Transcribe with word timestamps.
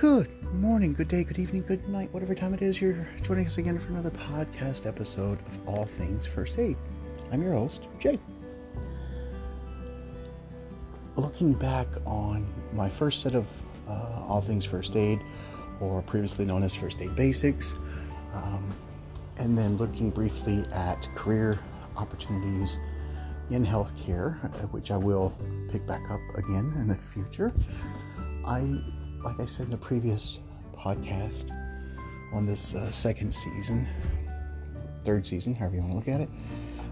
Good 0.00 0.30
morning, 0.54 0.94
good 0.94 1.08
day, 1.08 1.24
good 1.24 1.38
evening, 1.38 1.62
good 1.68 1.86
night, 1.86 2.10
whatever 2.10 2.34
time 2.34 2.54
it 2.54 2.62
is 2.62 2.80
you're 2.80 3.06
joining 3.22 3.46
us 3.46 3.58
again 3.58 3.78
for 3.78 3.88
another 3.88 4.08
podcast 4.08 4.86
episode 4.86 5.38
of 5.46 5.68
All 5.68 5.84
Things 5.84 6.24
First 6.24 6.58
Aid. 6.58 6.78
I'm 7.30 7.42
your 7.42 7.52
host, 7.52 7.82
Jay. 8.00 8.18
Looking 11.16 11.52
back 11.52 11.86
on 12.06 12.50
my 12.72 12.88
first 12.88 13.20
set 13.20 13.34
of 13.34 13.46
uh, 13.86 14.24
All 14.26 14.40
Things 14.40 14.64
First 14.64 14.96
Aid, 14.96 15.20
or 15.80 16.00
previously 16.00 16.46
known 16.46 16.62
as 16.62 16.74
First 16.74 16.98
Aid 17.02 17.14
Basics, 17.14 17.74
um, 18.32 18.72
and 19.36 19.58
then 19.58 19.76
looking 19.76 20.08
briefly 20.08 20.64
at 20.72 21.14
career 21.14 21.58
opportunities 21.98 22.78
in 23.50 23.66
healthcare, 23.66 24.42
uh, 24.44 24.66
which 24.68 24.90
I 24.90 24.96
will 24.96 25.34
pick 25.70 25.86
back 25.86 26.10
up 26.10 26.20
again 26.36 26.72
in 26.78 26.88
the 26.88 26.96
future. 26.96 27.52
I, 28.46 28.82
like 29.22 29.38
I 29.38 29.46
said 29.46 29.66
in 29.66 29.70
the 29.70 29.76
previous 29.76 30.38
podcast, 30.76 31.50
on 32.32 32.46
this 32.46 32.74
uh, 32.74 32.90
second 32.90 33.32
season, 33.32 33.86
third 35.04 35.26
season, 35.26 35.54
however 35.54 35.76
you 35.76 35.80
want 35.82 35.92
to 35.92 35.98
look 35.98 36.08
at 36.08 36.20
it, 36.20 36.28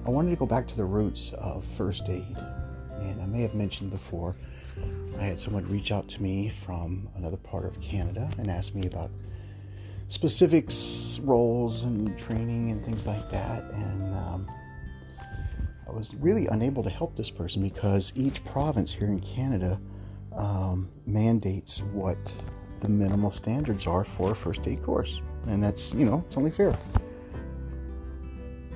I 0.07 0.11
wanted 0.11 0.31
to 0.31 0.37
go 0.37 0.47
back 0.47 0.67
to 0.69 0.77
the 0.77 0.85
roots 0.85 1.33
of 1.35 1.65
first 1.65 2.09
aid. 2.09 2.37
And 3.01 3.23
I 3.23 3.27
may 3.27 3.43
have 3.43 3.55
mentioned 3.55 3.91
before, 3.91 4.35
I 5.19 5.23
had 5.23 5.41
someone 5.41 5.65
reach 5.71 5.93
out 5.93 6.09
to 6.09 6.23
me 6.23 6.49
from 6.49 7.09
another 7.17 7.37
part 7.37 7.65
of 7.65 7.81
Canada 7.81 8.31
and 8.39 8.51
ask 8.51 8.75
me 8.75 8.87
about 8.87 9.11
specifics, 10.09 11.21
roles, 11.23 11.85
and 11.85 12.19
training 12.19 12.73
and 12.73 12.85
things 12.85 13.07
like 13.07 13.31
that. 13.31 13.63
And 13.73 14.15
um, 14.15 14.51
I 15.87 15.93
was 15.93 16.15
really 16.15 16.47
unable 16.49 16.83
to 16.83 16.91
help 16.91 17.17
this 17.17 17.31
person 17.31 17.63
because 17.63 18.13
each 18.15 18.45
province 18.45 18.93
here 18.93 19.09
in 19.09 19.21
Canada 19.21 19.81
um, 20.39 20.89
mandates 21.05 21.81
what 21.93 22.17
the 22.81 22.89
minimal 22.89 23.31
standards 23.31 23.87
are 23.87 24.05
for 24.05 24.31
a 24.31 24.35
first 24.35 24.67
aid 24.67 24.83
course. 24.83 25.21
And 25.47 25.63
that's, 25.63 25.93
you 25.93 26.07
know, 26.07 26.25
it's 26.27 26.37
only 26.37 26.51
fair. 26.51 26.77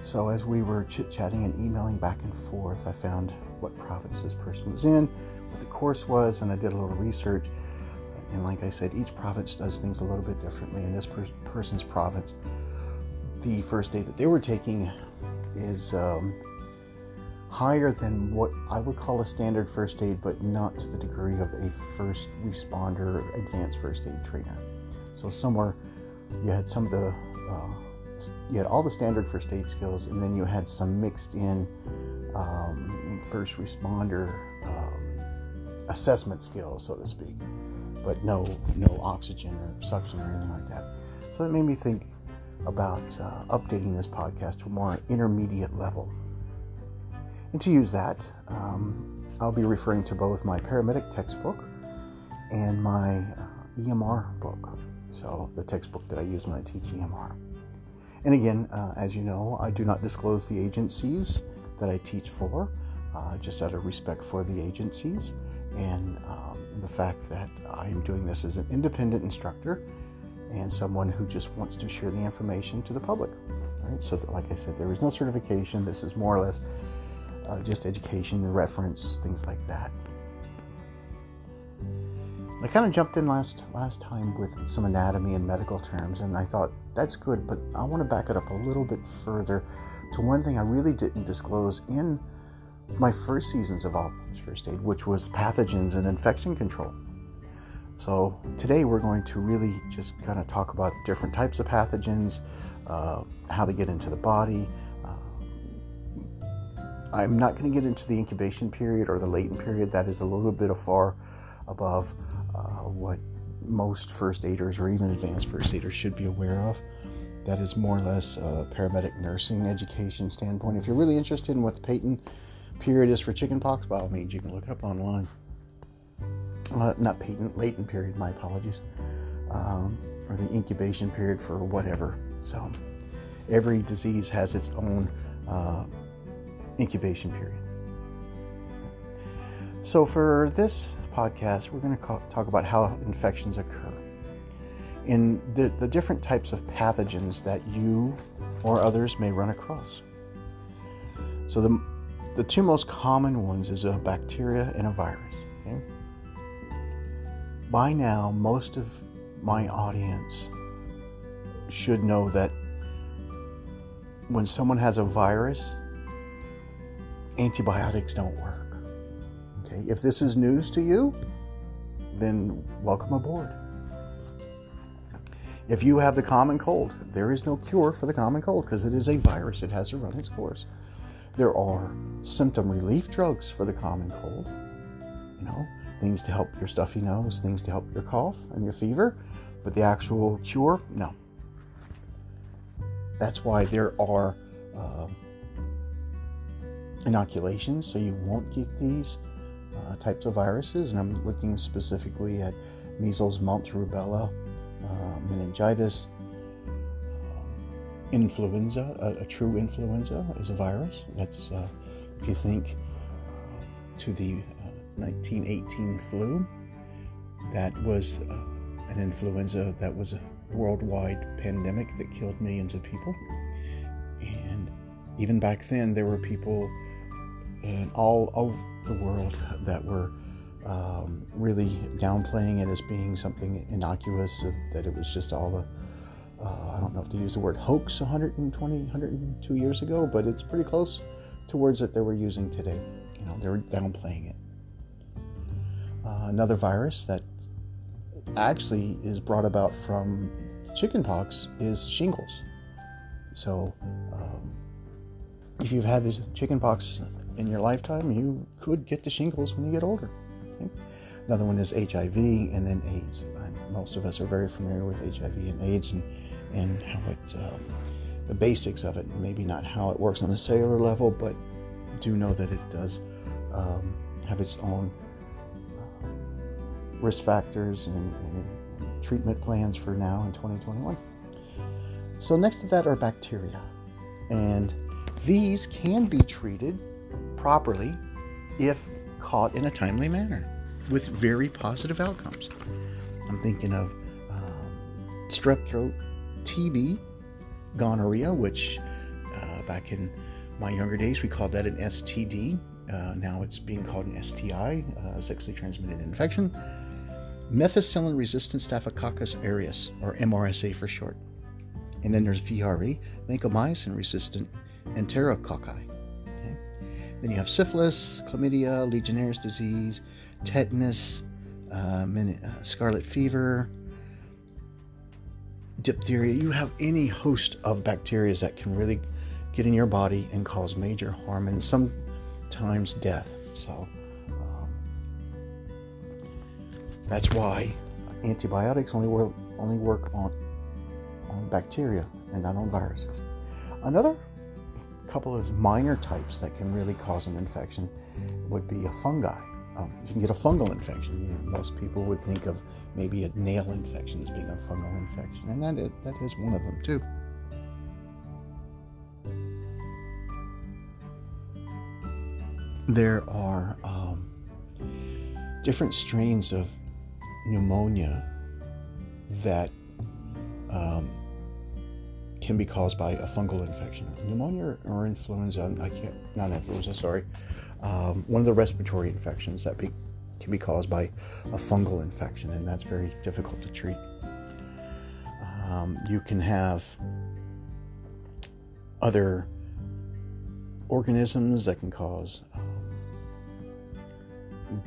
So 0.02 0.28
as 0.28 0.44
we 0.44 0.62
were 0.62 0.84
chit 0.84 1.10
chatting 1.10 1.44
and 1.44 1.54
emailing 1.58 1.96
back 1.96 2.20
and 2.24 2.34
forth, 2.34 2.86
I 2.86 2.92
found 2.92 3.30
what 3.60 3.76
province 3.78 4.20
this 4.20 4.34
person 4.34 4.72
was 4.72 4.84
in, 4.84 5.06
what 5.06 5.60
the 5.60 5.66
course 5.66 6.08
was, 6.08 6.42
and 6.42 6.50
I 6.50 6.56
did 6.56 6.72
a 6.72 6.76
little 6.76 6.96
research. 6.96 7.46
And 8.32 8.42
like 8.42 8.64
I 8.64 8.70
said, 8.70 8.90
each 8.94 9.14
province 9.14 9.54
does 9.54 9.78
things 9.78 10.00
a 10.00 10.04
little 10.04 10.24
bit 10.24 10.42
differently. 10.42 10.82
In 10.82 10.92
this 10.92 11.06
per- 11.06 11.28
person's 11.44 11.84
province, 11.84 12.34
the 13.42 13.62
first 13.62 13.94
aid 13.94 14.06
that 14.06 14.16
they 14.16 14.26
were 14.26 14.40
taking 14.40 14.90
is 15.54 15.92
um, 15.94 16.34
higher 17.52 17.92
than 17.92 18.34
what 18.34 18.50
I 18.70 18.80
would 18.80 18.96
call 18.96 19.20
a 19.20 19.26
standard 19.26 19.68
first 19.68 20.02
aid, 20.02 20.22
but 20.22 20.42
not 20.42 20.78
to 20.80 20.86
the 20.86 20.96
degree 20.96 21.34
of 21.34 21.52
a 21.52 21.70
first 21.98 22.28
responder, 22.42 23.22
advanced 23.36 23.78
first 23.78 24.02
aid 24.06 24.24
trainer. 24.24 24.56
So 25.14 25.28
somewhere 25.28 25.76
you 26.42 26.50
had 26.50 26.66
some 26.66 26.86
of 26.86 26.90
the, 26.90 27.14
uh, 27.50 28.30
you 28.50 28.56
had 28.56 28.66
all 28.66 28.82
the 28.82 28.90
standard 28.90 29.28
first 29.28 29.52
aid 29.52 29.68
skills, 29.68 30.06
and 30.06 30.20
then 30.22 30.34
you 30.34 30.46
had 30.46 30.66
some 30.66 30.98
mixed 30.98 31.34
in 31.34 31.68
um, 32.34 33.20
first 33.30 33.56
responder 33.58 34.32
um, 34.64 35.86
assessment 35.90 36.42
skills, 36.42 36.86
so 36.86 36.94
to 36.94 37.06
speak, 37.06 37.34
but 38.02 38.24
no 38.24 38.46
no 38.76 38.98
oxygen 39.02 39.50
or 39.50 39.82
suction 39.82 40.20
or 40.20 40.24
anything 40.24 40.48
like 40.48 40.68
that. 40.70 40.84
So 41.36 41.44
it 41.44 41.50
made 41.50 41.66
me 41.66 41.74
think 41.74 42.06
about 42.66 43.02
uh, 43.20 43.44
updating 43.50 43.94
this 43.94 44.08
podcast 44.08 44.60
to 44.60 44.66
a 44.66 44.70
more 44.70 44.98
intermediate 45.10 45.76
level. 45.76 46.10
And 47.52 47.60
to 47.60 47.70
use 47.70 47.92
that, 47.92 48.26
um, 48.48 49.26
I'll 49.40 49.52
be 49.52 49.64
referring 49.64 50.04
to 50.04 50.14
both 50.14 50.44
my 50.44 50.58
paramedic 50.58 51.14
textbook 51.14 51.64
and 52.50 52.82
my 52.82 53.18
uh, 53.18 53.46
EMR 53.78 54.38
book. 54.40 54.78
So, 55.10 55.50
the 55.54 55.62
textbook 55.62 56.08
that 56.08 56.18
I 56.18 56.22
use 56.22 56.46
when 56.46 56.56
I 56.56 56.62
teach 56.62 56.84
EMR. 56.84 57.36
And 58.24 58.34
again, 58.34 58.66
uh, 58.72 58.94
as 58.96 59.14
you 59.14 59.22
know, 59.22 59.58
I 59.60 59.70
do 59.70 59.84
not 59.84 60.00
disclose 60.00 60.46
the 60.46 60.58
agencies 60.58 61.42
that 61.78 61.90
I 61.90 61.98
teach 61.98 62.30
for, 62.30 62.70
uh, 63.14 63.36
just 63.38 63.60
out 63.60 63.74
of 63.74 63.84
respect 63.84 64.24
for 64.24 64.42
the 64.44 64.60
agencies 64.62 65.34
and 65.76 66.16
um, 66.28 66.56
the 66.80 66.88
fact 66.88 67.28
that 67.28 67.50
I 67.68 67.88
am 67.88 68.00
doing 68.02 68.24
this 68.24 68.44
as 68.44 68.56
an 68.56 68.66
independent 68.70 69.22
instructor 69.22 69.82
and 70.52 70.72
someone 70.72 71.10
who 71.10 71.26
just 71.26 71.50
wants 71.52 71.76
to 71.76 71.88
share 71.88 72.10
the 72.10 72.20
information 72.20 72.82
to 72.82 72.92
the 72.92 73.00
public. 73.00 73.30
All 73.50 73.90
right, 73.90 74.02
so, 74.02 74.16
like 74.28 74.50
I 74.50 74.54
said, 74.54 74.78
there 74.78 74.90
is 74.92 75.02
no 75.02 75.10
certification. 75.10 75.84
This 75.84 76.02
is 76.02 76.16
more 76.16 76.36
or 76.36 76.40
less 76.40 76.60
uh, 77.48 77.60
just 77.60 77.86
education, 77.86 78.52
reference, 78.52 79.16
things 79.22 79.44
like 79.46 79.64
that. 79.66 79.90
I 82.62 82.68
kind 82.68 82.86
of 82.86 82.92
jumped 82.92 83.16
in 83.16 83.26
last 83.26 83.64
last 83.74 84.00
time 84.00 84.38
with 84.38 84.68
some 84.68 84.84
anatomy 84.84 85.34
and 85.34 85.44
medical 85.44 85.80
terms, 85.80 86.20
and 86.20 86.36
I 86.36 86.44
thought 86.44 86.70
that's 86.94 87.16
good, 87.16 87.44
but 87.44 87.58
I 87.74 87.82
want 87.82 88.02
to 88.02 88.08
back 88.08 88.30
it 88.30 88.36
up 88.36 88.48
a 88.50 88.54
little 88.54 88.84
bit 88.84 89.00
further 89.24 89.64
to 90.14 90.20
one 90.20 90.44
thing 90.44 90.58
I 90.58 90.62
really 90.62 90.92
didn't 90.92 91.24
disclose 91.24 91.82
in 91.88 92.20
my 92.98 93.10
first 93.10 93.50
seasons 93.50 93.84
of 93.84 93.96
All 93.96 94.12
Things 94.24 94.38
First 94.38 94.68
Aid, 94.68 94.80
which 94.80 95.06
was 95.06 95.28
pathogens 95.28 95.96
and 95.96 96.06
infection 96.06 96.54
control. 96.54 96.94
So 97.96 98.38
today 98.58 98.84
we're 98.84 99.00
going 99.00 99.24
to 99.24 99.40
really 99.40 99.80
just 99.90 100.20
kind 100.22 100.38
of 100.38 100.46
talk 100.46 100.72
about 100.72 100.92
the 100.92 100.98
different 101.04 101.34
types 101.34 101.58
of 101.58 101.66
pathogens, 101.66 102.40
uh, 102.86 103.22
how 103.50 103.64
they 103.64 103.72
get 103.72 103.88
into 103.88 104.10
the 104.10 104.16
body, 104.16 104.66
I'm 107.12 107.38
not 107.38 107.56
going 107.56 107.70
to 107.70 107.80
get 107.80 107.86
into 107.86 108.06
the 108.06 108.16
incubation 108.18 108.70
period 108.70 109.08
or 109.08 109.18
the 109.18 109.26
latent 109.26 109.60
period. 109.60 109.92
That 109.92 110.06
is 110.06 110.20
a 110.20 110.24
little 110.24 110.52
bit 110.52 110.74
far 110.76 111.14
above 111.68 112.14
uh, 112.54 112.84
what 112.84 113.18
most 113.64 114.10
first 114.10 114.44
aiders 114.44 114.78
or 114.78 114.88
even 114.88 115.10
advanced 115.10 115.48
first 115.48 115.74
aiders 115.74 115.94
should 115.94 116.16
be 116.16 116.24
aware 116.24 116.60
of. 116.60 116.76
That 117.44 117.58
is 117.58 117.76
more 117.76 117.98
or 117.98 118.00
less 118.00 118.36
a 118.36 118.66
paramedic 118.74 119.20
nursing 119.20 119.66
education 119.66 120.30
standpoint. 120.30 120.76
If 120.76 120.86
you're 120.86 120.96
really 120.96 121.16
interested 121.16 121.56
in 121.56 121.62
what 121.62 121.74
the 121.74 121.80
patent 121.80 122.20
period 122.78 123.10
is 123.10 123.20
for 123.20 123.32
chickenpox, 123.32 123.86
by 123.86 124.00
all 124.00 124.08
means, 124.08 124.32
you 124.32 124.40
can 124.40 124.54
look 124.54 124.64
it 124.64 124.70
up 124.70 124.82
online. 124.84 125.28
Uh, 126.74 126.94
not 126.98 127.18
patent, 127.18 127.56
latent 127.58 127.88
period, 127.88 128.16
my 128.16 128.30
apologies. 128.30 128.80
Um, 129.50 129.98
or 130.30 130.36
the 130.36 130.50
incubation 130.54 131.10
period 131.10 131.40
for 131.40 131.58
whatever. 131.58 132.18
So 132.42 132.72
every 133.50 133.82
disease 133.82 134.28
has 134.28 134.54
its 134.54 134.70
own 134.76 135.10
uh, 135.48 135.84
incubation 136.78 137.30
period. 137.32 137.58
So, 139.82 140.06
for 140.06 140.52
this 140.54 140.88
podcast, 141.12 141.70
we're 141.70 141.80
going 141.80 141.96
to 141.96 142.02
talk 142.02 142.46
about 142.46 142.64
how 142.64 142.96
infections 143.04 143.58
occur 143.58 143.92
in 145.06 145.40
the, 145.54 145.72
the 145.80 145.88
different 145.88 146.22
types 146.22 146.52
of 146.52 146.64
pathogens 146.68 147.42
that 147.44 147.66
you 147.68 148.16
or 148.62 148.80
others 148.80 149.18
may 149.18 149.32
run 149.32 149.50
across. 149.50 150.02
So, 151.48 151.60
the, 151.60 151.82
the 152.36 152.44
two 152.44 152.62
most 152.62 152.86
common 152.86 153.46
ones 153.46 153.68
is 153.68 153.84
a 153.84 153.92
bacteria 153.92 154.72
and 154.76 154.86
a 154.86 154.90
virus. 154.90 155.34
Okay? 155.66 155.80
By 157.70 157.92
now, 157.92 158.30
most 158.30 158.76
of 158.76 158.88
my 159.42 159.66
audience 159.68 160.48
should 161.68 162.04
know 162.04 162.30
that 162.30 162.50
when 164.28 164.46
someone 164.46 164.78
has 164.78 164.98
a 164.98 165.04
virus, 165.04 165.72
antibiotics 167.38 168.14
don't 168.14 168.36
work. 168.36 168.76
Okay, 169.64 169.82
if 169.88 170.02
this 170.02 170.22
is 170.22 170.36
news 170.36 170.70
to 170.70 170.80
you, 170.80 171.14
then 172.14 172.64
welcome 172.82 173.12
aboard. 173.12 173.50
If 175.68 175.82
you 175.82 175.98
have 175.98 176.16
the 176.16 176.22
common 176.22 176.58
cold, 176.58 176.92
there 177.14 177.30
is 177.30 177.46
no 177.46 177.56
cure 177.56 177.92
for 177.92 178.06
the 178.06 178.12
common 178.12 178.42
cold 178.42 178.64
because 178.64 178.84
it 178.84 178.92
is 178.92 179.08
a 179.08 179.16
virus. 179.16 179.62
It 179.62 179.70
has 179.70 179.90
to 179.90 179.96
run 179.96 180.18
its 180.18 180.28
course. 180.28 180.66
There 181.36 181.56
are 181.56 181.90
symptom 182.22 182.70
relief 182.70 183.10
drugs 183.10 183.50
for 183.50 183.64
the 183.64 183.72
common 183.72 184.10
cold. 184.10 184.46
You 185.38 185.46
know, 185.46 185.66
things 186.00 186.20
to 186.22 186.32
help 186.32 186.48
your 186.58 186.68
stuffy 186.68 187.00
nose, 187.00 187.38
things 187.38 187.62
to 187.62 187.70
help 187.70 187.86
your 187.94 188.02
cough 188.02 188.36
and 188.54 188.62
your 188.62 188.72
fever, 188.72 189.16
but 189.64 189.74
the 189.74 189.82
actual 189.82 190.38
cure, 190.44 190.80
no. 190.90 191.14
That's 193.18 193.44
why 193.44 193.64
there 193.64 193.94
are 194.00 194.34
uh, 194.76 195.06
inoculations 197.06 197.86
so 197.86 197.98
you 197.98 198.14
won't 198.24 198.52
get 198.54 198.68
these 198.78 199.18
uh, 199.76 199.96
types 199.96 200.26
of 200.26 200.34
viruses. 200.34 200.90
And 200.90 201.00
I'm 201.00 201.24
looking 201.24 201.58
specifically 201.58 202.42
at 202.42 202.54
measles, 202.98 203.40
mumps, 203.40 203.70
rubella, 203.70 204.30
uh, 204.84 205.20
meningitis, 205.30 206.08
um, 206.68 206.74
influenza. 208.12 208.96
A, 209.00 209.22
a, 209.22 209.26
true 209.26 209.56
influenza 209.56 210.24
is 210.40 210.50
a 210.50 210.54
virus. 210.54 211.04
That's, 211.16 211.50
uh, 211.50 211.68
if 212.20 212.28
you 212.28 212.34
think 212.34 212.76
uh, 213.26 213.98
to 214.00 214.12
the 214.12 214.34
1918 214.96 215.98
uh, 215.98 216.10
flu, 216.10 216.46
that 217.52 217.76
was 217.82 218.20
uh, 218.30 218.34
an 218.90 219.00
influenza 219.00 219.74
that 219.80 219.94
was 219.94 220.12
a 220.12 220.20
worldwide 220.50 221.38
pandemic 221.38 221.88
that 221.98 222.12
killed 222.12 222.40
millions 222.40 222.74
of 222.74 222.82
people. 222.82 223.14
And 224.20 224.70
even 225.18 225.40
back 225.40 225.66
then, 225.68 225.94
there 225.94 226.04
were 226.04 226.18
people 226.18 226.70
and 227.62 227.90
all 227.94 228.30
over 228.34 228.56
the 228.86 228.94
world 229.02 229.36
that 229.64 229.84
were 229.84 230.12
um, 230.66 231.26
really 231.32 231.70
downplaying 231.98 232.62
it 232.62 232.68
as 232.70 232.80
being 232.82 233.16
something 233.16 233.66
innocuous, 233.70 234.44
that 234.72 234.86
it 234.86 234.94
was 234.94 235.12
just 235.12 235.32
all 235.32 235.50
the 235.50 235.66
uh, 236.44 236.74
I 236.76 236.80
don't 236.80 236.92
know 236.92 237.02
if 237.02 237.08
to 237.10 237.16
use 237.16 237.34
the 237.34 237.40
word 237.40 237.56
hoax 237.56 238.00
120, 238.00 238.76
102 238.76 239.54
years 239.54 239.82
ago, 239.82 240.08
but 240.12 240.26
it's 240.26 240.42
pretty 240.42 240.64
close 240.64 241.00
to 241.48 241.56
words 241.56 241.78
that 241.80 241.94
they 241.94 242.00
were 242.00 242.14
using 242.14 242.50
today. 242.50 242.80
You 243.20 243.26
know, 243.26 243.38
they 243.38 243.48
were 243.48 243.58
downplaying 243.58 244.30
it. 244.30 244.36
Uh, 246.04 246.26
another 246.26 246.56
virus 246.56 247.04
that 247.04 247.22
actually 248.36 248.98
is 249.04 249.20
brought 249.20 249.44
about 249.44 249.72
from 249.86 250.32
chickenpox 250.74 251.48
is 251.60 251.88
shingles. 251.88 252.42
So, 253.34 253.72
um, 254.12 254.52
if 255.60 255.70
you've 255.70 255.84
had 255.84 256.02
the 256.02 256.18
chickenpox 256.34 257.02
in 257.36 257.46
your 257.46 257.60
lifetime, 257.60 258.10
you 258.10 258.46
could 258.60 258.86
get 258.86 259.04
the 259.04 259.10
shingles 259.10 259.54
when 259.54 259.66
you 259.66 259.72
get 259.72 259.82
older. 259.82 260.10
Okay? 260.54 260.70
Another 261.26 261.44
one 261.44 261.58
is 261.58 261.70
HIV 261.70 262.16
and 262.16 262.66
then 262.66 262.82
AIDS. 262.94 263.24
Most 263.70 263.96
of 263.96 264.04
us 264.04 264.20
are 264.20 264.26
very 264.26 264.48
familiar 264.48 264.84
with 264.84 264.98
HIV 265.16 265.36
and 265.36 265.62
AIDS 265.62 265.92
and, 265.92 266.02
and 266.52 266.82
how 266.82 267.00
it, 267.10 267.34
uh, 267.36 267.50
the 268.26 268.34
basics 268.34 268.84
of 268.84 268.96
it, 268.96 269.06
maybe 269.16 269.44
not 269.44 269.64
how 269.64 269.90
it 269.90 269.98
works 269.98 270.22
on 270.22 270.30
a 270.30 270.38
cellular 270.38 270.78
level, 270.78 271.10
but 271.10 271.34
do 272.00 272.16
know 272.16 272.34
that 272.34 272.52
it 272.52 272.60
does 272.70 273.00
um, 273.52 273.94
have 274.26 274.40
its 274.40 274.58
own 274.62 274.90
uh, 275.78 276.06
risk 277.00 277.24
factors 277.24 277.86
and, 277.86 278.14
and 278.32 279.02
treatment 279.02 279.40
plans 279.40 279.76
for 279.76 279.94
now 279.94 280.22
in 280.24 280.32
2021. 280.32 280.96
So, 282.18 282.36
next 282.36 282.60
to 282.60 282.66
that 282.68 282.86
are 282.86 282.94
bacteria. 282.94 283.60
And 284.30 284.72
these 285.24 285.66
can 285.66 286.06
be 286.06 286.18
treated 286.18 286.78
properly 287.42 287.92
if 288.60 288.78
caught 289.20 289.56
in 289.56 289.64
a 289.64 289.70
timely 289.70 290.08
manner 290.08 290.46
with 290.90 291.08
very 291.08 291.48
positive 291.48 292.00
outcomes. 292.00 292.48
I'm 293.28 293.42
thinking 293.42 293.72
of 293.72 293.90
um, 294.30 295.28
strep 295.28 295.66
throat, 295.68 295.92
TB, 296.44 297.00
gonorrhea, 297.76 298.32
which 298.32 298.78
uh, 299.34 299.62
back 299.62 299.90
in 299.90 300.08
my 300.60 300.70
younger 300.70 300.96
days 300.96 301.20
we 301.22 301.28
called 301.28 301.50
that 301.52 301.66
an 301.66 301.76
STD. 301.78 302.60
Uh, 302.88 303.14
now 303.14 303.42
it's 303.42 303.58
being 303.58 303.82
called 303.82 304.06
an 304.06 304.22
STI, 304.22 304.84
uh, 305.04 305.20
sexually 305.20 305.52
transmitted 305.52 306.00
infection. 306.00 306.48
Methicillin 307.52 308.16
resistant 308.16 308.62
Staphylococcus 308.62 309.34
aureus, 309.42 309.90
or 310.00 310.14
MRSA 310.14 310.76
for 310.76 310.86
short. 310.86 311.16
And 312.04 312.14
then 312.14 312.22
there's 312.22 312.40
VRE, 312.40 313.00
vancomycin 313.28 313.96
resistant 313.96 314.48
enterococci. 314.94 315.91
Then 317.22 317.30
you 317.30 317.36
have 317.36 317.48
syphilis, 317.48 318.20
chlamydia, 318.28 318.90
Legionnaire's 318.90 319.38
disease, 319.38 320.00
tetanus, 320.44 321.22
uh, 321.72 322.04
uh, 322.04 322.62
scarlet 322.62 323.06
fever, 323.06 323.70
diphtheria. 325.82 326.34
You 326.34 326.50
have 326.50 326.72
any 326.80 327.06
host 327.06 327.58
of 327.62 327.84
bacteria 327.84 328.34
that 328.36 328.56
can 328.56 328.74
really 328.74 329.00
get 329.52 329.66
in 329.66 329.72
your 329.72 329.86
body 329.86 330.28
and 330.32 330.44
cause 330.44 330.74
major 330.74 331.12
harm 331.12 331.46
and 331.46 331.62
sometimes 331.62 332.94
death. 332.94 333.28
So 333.54 333.86
um, 334.28 334.68
that's 337.08 337.30
why 337.30 337.72
antibiotics 338.24 338.94
only 338.96 339.08
work 339.08 339.32
only 339.58 339.76
work 339.76 340.12
on 340.12 340.32
on 341.28 341.48
bacteria 341.48 342.04
and 342.32 342.42
not 342.42 342.56
on 342.56 342.68
viruses. 342.68 343.20
Another 343.84 344.16
couple 345.12 345.36
of 345.36 345.58
minor 345.58 345.96
types 345.96 346.38
that 346.38 346.56
can 346.56 346.72
really 346.72 346.94
cause 346.94 347.26
an 347.26 347.36
infection 347.36 347.86
would 348.48 348.66
be 348.66 348.86
a 348.86 348.90
fungi. 349.02 349.38
Um, 349.76 349.92
you 350.06 350.12
can 350.12 350.20
get 350.22 350.30
a 350.30 350.34
fungal 350.34 350.70
infection. 350.72 351.38
Most 351.44 351.78
people 351.78 352.02
would 352.04 352.24
think 352.24 352.46
of 352.46 352.62
maybe 352.94 353.24
a 353.24 353.30
nail 353.34 353.70
infection 353.70 354.22
as 354.22 354.30
being 354.30 354.48
a 354.48 354.56
fungal 354.68 354.96
infection, 354.98 355.50
and 355.50 355.62
that 355.62 355.78
is, 355.78 355.90
that 356.04 356.14
is 356.22 356.34
one 356.38 356.54
of 356.54 356.62
them 356.62 356.82
too. 356.82 357.00
There 362.88 363.28
are 363.28 363.76
um, 363.84 364.30
different 365.62 365.92
strains 365.92 366.52
of 366.52 366.68
pneumonia 367.46 368.28
that 369.42 369.70
um, 370.70 371.08
can 372.52 372.58
be 372.58 372.66
caused 372.66 372.98
by 372.98 373.12
a 373.12 373.26
fungal 373.26 373.66
infection. 373.66 374.06
Pneumonia 374.28 374.76
or 374.84 375.06
influenza, 375.06 375.74
I 375.80 375.88
can't, 375.88 376.14
not 376.36 376.50
influenza, 376.50 376.92
sorry. 376.92 377.24
Um, 377.82 378.24
one 378.26 378.40
of 378.40 378.44
the 378.44 378.52
respiratory 378.52 379.08
infections 379.08 379.64
that 379.64 379.78
be, 379.78 379.90
can 380.38 380.50
be 380.50 380.58
caused 380.58 380.90
by 380.90 381.04
a 381.46 381.56
fungal 381.56 382.02
infection, 382.02 382.50
and 382.50 382.68
that's 382.68 382.82
very 382.82 383.16
difficult 383.24 383.62
to 383.62 383.68
treat. 383.68 383.96
Um, 385.64 385.96
you 386.10 386.20
can 386.20 386.38
have 386.40 386.84
other 389.00 389.48
organisms 390.90 391.64
that 391.64 391.78
can 391.78 391.90
cause 391.90 392.42
um, 392.54 392.66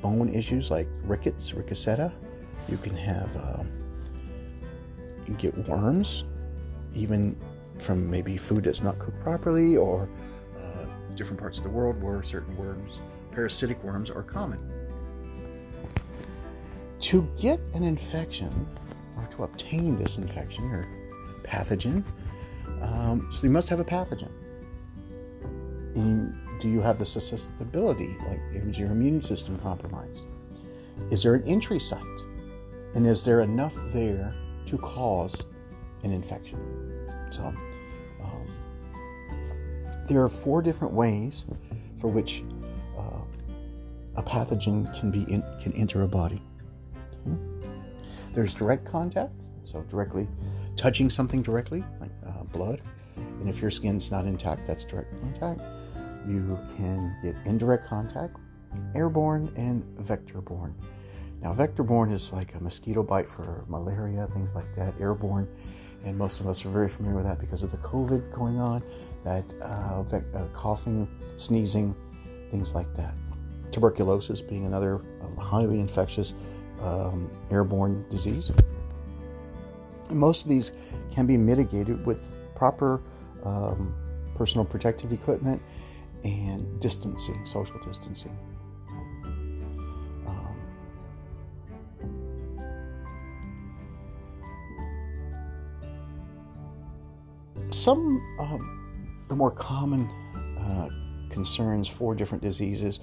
bone 0.03 0.29
issues 0.29 0.69
like 0.69 0.87
rickets, 1.01 1.49
ricketsetta. 1.49 2.11
You 2.69 2.77
can 2.77 2.95
have 2.95 3.35
uh, 3.35 3.63
you 5.21 5.25
can 5.25 5.35
get 5.37 5.57
worms 5.67 6.25
even 6.95 7.35
from 7.79 8.09
maybe 8.09 8.37
food 8.37 8.63
that's 8.63 8.81
not 8.81 8.97
cooked 8.99 9.19
properly 9.21 9.77
or 9.77 10.09
uh, 10.57 10.85
different 11.15 11.39
parts 11.39 11.57
of 11.57 11.63
the 11.63 11.69
world 11.69 12.01
where 12.01 12.21
certain 12.23 12.55
worms, 12.57 12.99
parasitic 13.31 13.81
worms, 13.83 14.09
are 14.09 14.23
common. 14.23 14.59
To 17.01 17.27
get 17.39 17.59
an 17.73 17.83
infection 17.83 18.67
or 19.17 19.27
to 19.35 19.43
obtain 19.43 19.97
this 19.97 20.17
infection 20.17 20.65
or 20.71 20.87
pathogen, 21.43 22.03
um, 22.81 23.29
so 23.31 23.45
you 23.45 23.51
must 23.51 23.69
have 23.69 23.79
a 23.79 23.85
pathogen. 23.85 24.31
And 25.95 26.35
do 26.59 26.69
you 26.69 26.81
have 26.81 26.97
the 26.97 27.05
susceptibility? 27.05 28.15
Like, 28.27 28.41
is 28.53 28.79
your 28.79 28.91
immune 28.91 29.21
system 29.21 29.59
compromised? 29.59 30.19
Is 31.11 31.23
there 31.23 31.35
an 31.35 31.43
entry 31.43 31.79
site? 31.79 32.01
And 32.95 33.05
is 33.05 33.23
there 33.23 33.41
enough 33.41 33.73
there 33.91 34.33
to 34.65 34.77
cause 34.77 35.35
an 36.05 36.11
infection. 36.11 36.59
So, 37.29 37.53
there 40.07 40.21
are 40.21 40.29
four 40.29 40.61
different 40.61 40.93
ways 40.93 41.45
for 41.99 42.07
which 42.07 42.43
uh, 42.97 43.21
a 44.15 44.23
pathogen 44.23 44.97
can 44.99 45.11
be 45.11 45.23
in, 45.31 45.43
can 45.61 45.73
enter 45.73 46.03
a 46.03 46.07
body. 46.07 46.41
Okay. 47.27 47.67
There's 48.33 48.53
direct 48.53 48.85
contact, 48.85 49.33
so 49.63 49.81
directly 49.83 50.27
touching 50.75 51.09
something 51.09 51.41
directly, 51.41 51.83
like 51.99 52.11
uh, 52.25 52.43
blood, 52.43 52.81
and 53.15 53.49
if 53.49 53.61
your 53.61 53.71
skin's 53.71 54.11
not 54.11 54.25
intact, 54.25 54.67
that's 54.67 54.83
direct 54.83 55.19
contact. 55.21 55.61
You 56.27 56.59
can 56.75 57.15
get 57.23 57.35
indirect 57.45 57.85
contact, 57.85 58.37
airborne, 58.93 59.53
and 59.55 59.83
vector-borne. 59.99 60.75
Now, 61.41 61.53
vector-borne 61.53 62.11
is 62.11 62.33
like 62.33 62.55
a 62.55 62.59
mosquito 62.59 63.03
bite 63.03 63.29
for 63.29 63.63
malaria, 63.67 64.25
things 64.27 64.55
like 64.55 64.73
that. 64.75 64.99
Airborne 64.99 65.47
and 66.05 66.17
most 66.17 66.39
of 66.39 66.47
us 66.47 66.63
are 66.65 66.69
very 66.69 66.87
familiar 66.87 67.17
with 67.17 67.25
that 67.25 67.39
because 67.39 67.63
of 67.63 67.71
the 67.71 67.77
COVID 67.77 68.31
going 68.31 68.59
on, 68.59 68.83
that 69.23 69.43
uh, 69.61 70.03
uh, 70.03 70.47
coughing, 70.53 71.07
sneezing, 71.35 71.95
things 72.51 72.75
like 72.75 72.93
that. 72.95 73.13
Tuberculosis 73.71 74.41
being 74.41 74.65
another 74.65 75.01
uh, 75.21 75.41
highly 75.41 75.79
infectious 75.79 76.33
um, 76.81 77.29
airborne 77.51 78.05
disease. 78.09 78.51
Most 80.11 80.43
of 80.43 80.49
these 80.49 80.71
can 81.11 81.25
be 81.25 81.35
mitigated 81.35 82.05
with 82.05 82.31
proper 82.55 83.01
um, 83.43 83.93
personal 84.35 84.63
protective 84.63 85.11
equipment 85.11 85.61
and 86.23 86.79
distancing, 86.79 87.43
social 87.45 87.79
distancing. 87.85 88.37
Some 97.75 98.21
of 98.39 98.61
the 99.27 99.35
more 99.35 99.51
common 99.51 100.09
uh, 100.59 100.89
concerns 101.29 101.87
for 101.87 102.15
different 102.15 102.43
diseases, 102.43 102.99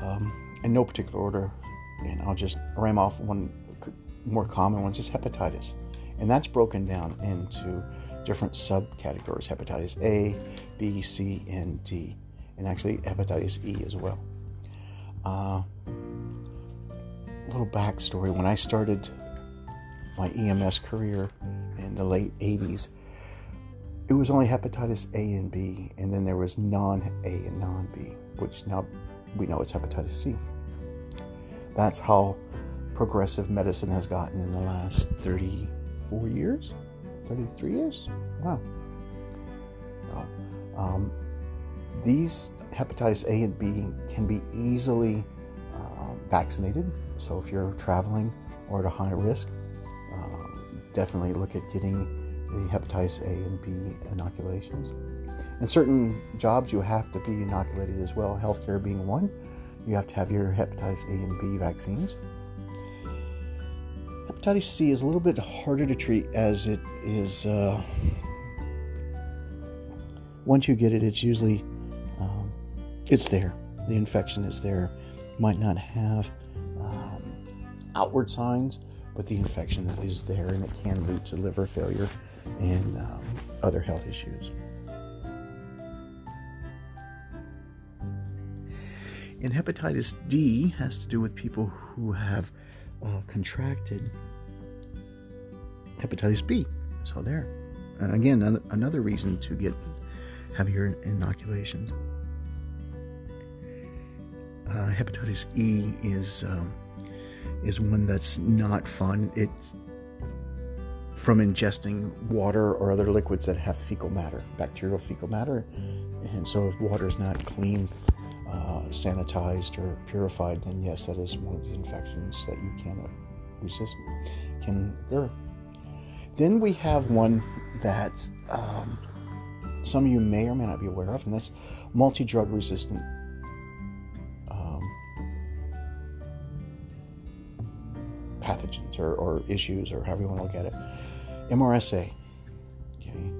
um, 0.00 0.32
in 0.64 0.72
no 0.72 0.84
particular 0.84 1.18
order, 1.18 1.50
and 2.04 2.20
I'll 2.22 2.34
just 2.34 2.56
ram 2.76 2.98
off 2.98 3.20
one 3.20 3.52
more 4.24 4.44
common 4.44 4.82
ones 4.82 4.98
is 4.98 5.08
hepatitis, 5.08 5.74
and 6.18 6.30
that's 6.30 6.46
broken 6.46 6.86
down 6.86 7.16
into 7.22 7.84
different 8.24 8.54
subcategories: 8.54 9.46
hepatitis 9.46 10.00
A, 10.02 10.34
B, 10.78 11.00
C, 11.02 11.44
and 11.48 11.82
D, 11.84 12.16
and 12.58 12.66
actually 12.66 12.98
hepatitis 12.98 13.64
E 13.64 13.84
as 13.86 13.94
well. 13.94 14.18
Uh, 15.24 15.62
little 17.48 17.66
backstory: 17.66 18.34
when 18.34 18.46
I 18.46 18.56
started 18.56 19.08
my 20.18 20.28
EMS 20.30 20.80
career 20.80 21.30
in 21.78 21.94
the 21.94 22.04
late 22.04 22.36
80s, 22.38 22.88
it 24.08 24.12
was 24.12 24.30
only 24.30 24.46
hepatitis 24.46 25.12
A 25.14 25.18
and 25.18 25.50
B, 25.50 25.90
and 25.98 26.12
then 26.12 26.24
there 26.24 26.36
was 26.36 26.58
non 26.58 27.02
A 27.24 27.28
and 27.28 27.60
non 27.60 27.88
B, 27.94 28.14
which 28.38 28.66
now 28.66 28.86
we 29.36 29.46
know 29.46 29.60
it's 29.60 29.72
hepatitis 29.72 30.14
C. 30.14 30.36
That's 31.74 31.98
how 31.98 32.36
progressive 32.94 33.50
medicine 33.50 33.90
has 33.90 34.06
gotten 34.06 34.40
in 34.40 34.52
the 34.52 34.60
last 34.60 35.08
34 35.20 36.28
years, 36.28 36.72
33 37.26 37.72
years. 37.72 38.08
Wow. 38.42 38.60
Um, 40.76 41.10
these 42.04 42.50
hepatitis 42.72 43.24
A 43.24 43.42
and 43.42 43.58
B 43.58 43.86
can 44.12 44.26
be 44.26 44.42
easily 44.54 45.24
uh, 45.74 46.14
vaccinated. 46.28 46.90
So 47.18 47.38
if 47.38 47.50
you're 47.50 47.72
traveling 47.72 48.32
or 48.68 48.80
at 48.80 48.84
a 48.84 48.90
high 48.90 49.12
risk, 49.12 49.48
uh, 50.14 50.46
definitely 50.92 51.32
look 51.32 51.56
at 51.56 51.62
getting 51.72 52.15
the 52.50 52.68
hepatitis 52.68 53.20
A 53.22 53.26
and 53.26 53.60
B 53.62 53.96
inoculations. 54.10 54.88
In 55.60 55.66
certain 55.66 56.20
jobs, 56.38 56.72
you 56.72 56.80
have 56.80 57.10
to 57.12 57.20
be 57.20 57.42
inoculated 57.42 58.00
as 58.00 58.14
well, 58.14 58.38
healthcare 58.42 58.82
being 58.82 59.06
one. 59.06 59.30
You 59.86 59.94
have 59.94 60.06
to 60.08 60.14
have 60.14 60.30
your 60.30 60.52
hepatitis 60.52 61.04
A 61.08 61.12
and 61.12 61.40
B 61.40 61.56
vaccines. 61.58 62.16
Hepatitis 64.28 64.64
C 64.64 64.90
is 64.90 65.02
a 65.02 65.06
little 65.06 65.20
bit 65.20 65.38
harder 65.38 65.86
to 65.86 65.94
treat 65.94 66.26
as 66.34 66.66
it 66.66 66.80
is. 67.04 67.46
Uh, 67.46 67.82
once 70.44 70.68
you 70.68 70.74
get 70.74 70.92
it, 70.92 71.02
it's 71.02 71.22
usually 71.22 71.64
um, 72.20 72.52
it's 73.06 73.28
there. 73.28 73.54
The 73.88 73.94
infection 73.94 74.44
is 74.44 74.60
there. 74.60 74.90
Might 75.38 75.58
not 75.58 75.76
have 75.76 76.28
um, 76.80 77.22
outward 77.94 78.30
signs, 78.30 78.78
but 79.14 79.26
the 79.26 79.36
infection 79.36 79.88
is 80.02 80.22
there, 80.22 80.48
and 80.48 80.64
it 80.64 80.70
can 80.82 81.06
lead 81.06 81.24
to 81.26 81.36
liver 81.36 81.66
failure 81.66 82.08
and 82.60 82.98
um, 82.98 83.22
other 83.62 83.80
health 83.80 84.06
issues. 84.06 84.50
And 89.42 89.52
hepatitis 89.52 90.14
D 90.28 90.68
has 90.78 90.98
to 90.98 91.06
do 91.06 91.20
with 91.20 91.34
people 91.34 91.66
who 91.66 92.12
have 92.12 92.50
uh, 93.04 93.20
contracted 93.26 94.10
hepatitis 96.00 96.46
B. 96.46 96.66
So 97.04 97.22
there. 97.22 97.46
And 98.00 98.14
again, 98.14 98.60
another 98.70 99.00
reason 99.00 99.38
to 99.38 99.54
get 99.54 99.74
have 100.56 100.68
your 100.68 100.86
inoculations. 101.02 101.92
Uh, 104.68 104.90
hepatitis 104.90 105.44
E 105.54 105.92
is 106.02 106.42
um, 106.44 106.72
is 107.64 107.78
one 107.78 108.06
that's 108.06 108.38
not 108.38 108.86
fun. 108.88 109.30
It's 109.36 109.72
from 111.26 111.40
ingesting 111.40 112.16
water 112.28 112.74
or 112.74 112.92
other 112.92 113.10
liquids 113.10 113.44
that 113.46 113.56
have 113.56 113.76
fecal 113.76 114.08
matter, 114.08 114.44
bacterial 114.58 114.96
fecal 114.96 115.26
matter, 115.26 115.66
and 116.32 116.46
so 116.46 116.68
if 116.68 116.80
water 116.80 117.08
is 117.08 117.18
not 117.18 117.44
clean, 117.44 117.88
uh, 118.48 118.82
sanitized 118.90 119.76
or 119.76 119.98
purified, 120.06 120.62
then 120.62 120.80
yes, 120.84 121.06
that 121.06 121.18
is 121.18 121.36
one 121.36 121.56
of 121.56 121.64
the 121.64 121.74
infections 121.74 122.46
that 122.46 122.56
you 122.62 122.72
cannot 122.80 123.10
resist, 123.60 123.92
can 124.62 124.96
occur. 125.08 125.28
Then 126.36 126.60
we 126.60 126.72
have 126.74 127.10
one 127.10 127.42
that 127.82 128.12
um, 128.48 128.96
some 129.82 130.04
of 130.04 130.12
you 130.12 130.20
may 130.20 130.48
or 130.48 130.54
may 130.54 130.66
not 130.66 130.78
be 130.78 130.86
aware 130.86 131.12
of, 131.12 131.24
and 131.24 131.34
that's 131.34 131.50
multi 131.92 132.22
drug 132.22 132.52
resistant 132.52 133.00
um, 134.52 134.80
pathogens 138.40 139.00
or, 139.00 139.14
or, 139.14 139.42
issues, 139.48 139.90
or 139.90 140.04
however 140.04 140.22
you 140.22 140.28
want 140.28 140.38
to 140.38 140.44
look 140.44 140.54
at 140.54 140.66
it. 140.66 140.74
MRSA, 141.50 142.10
okay, 142.96 143.30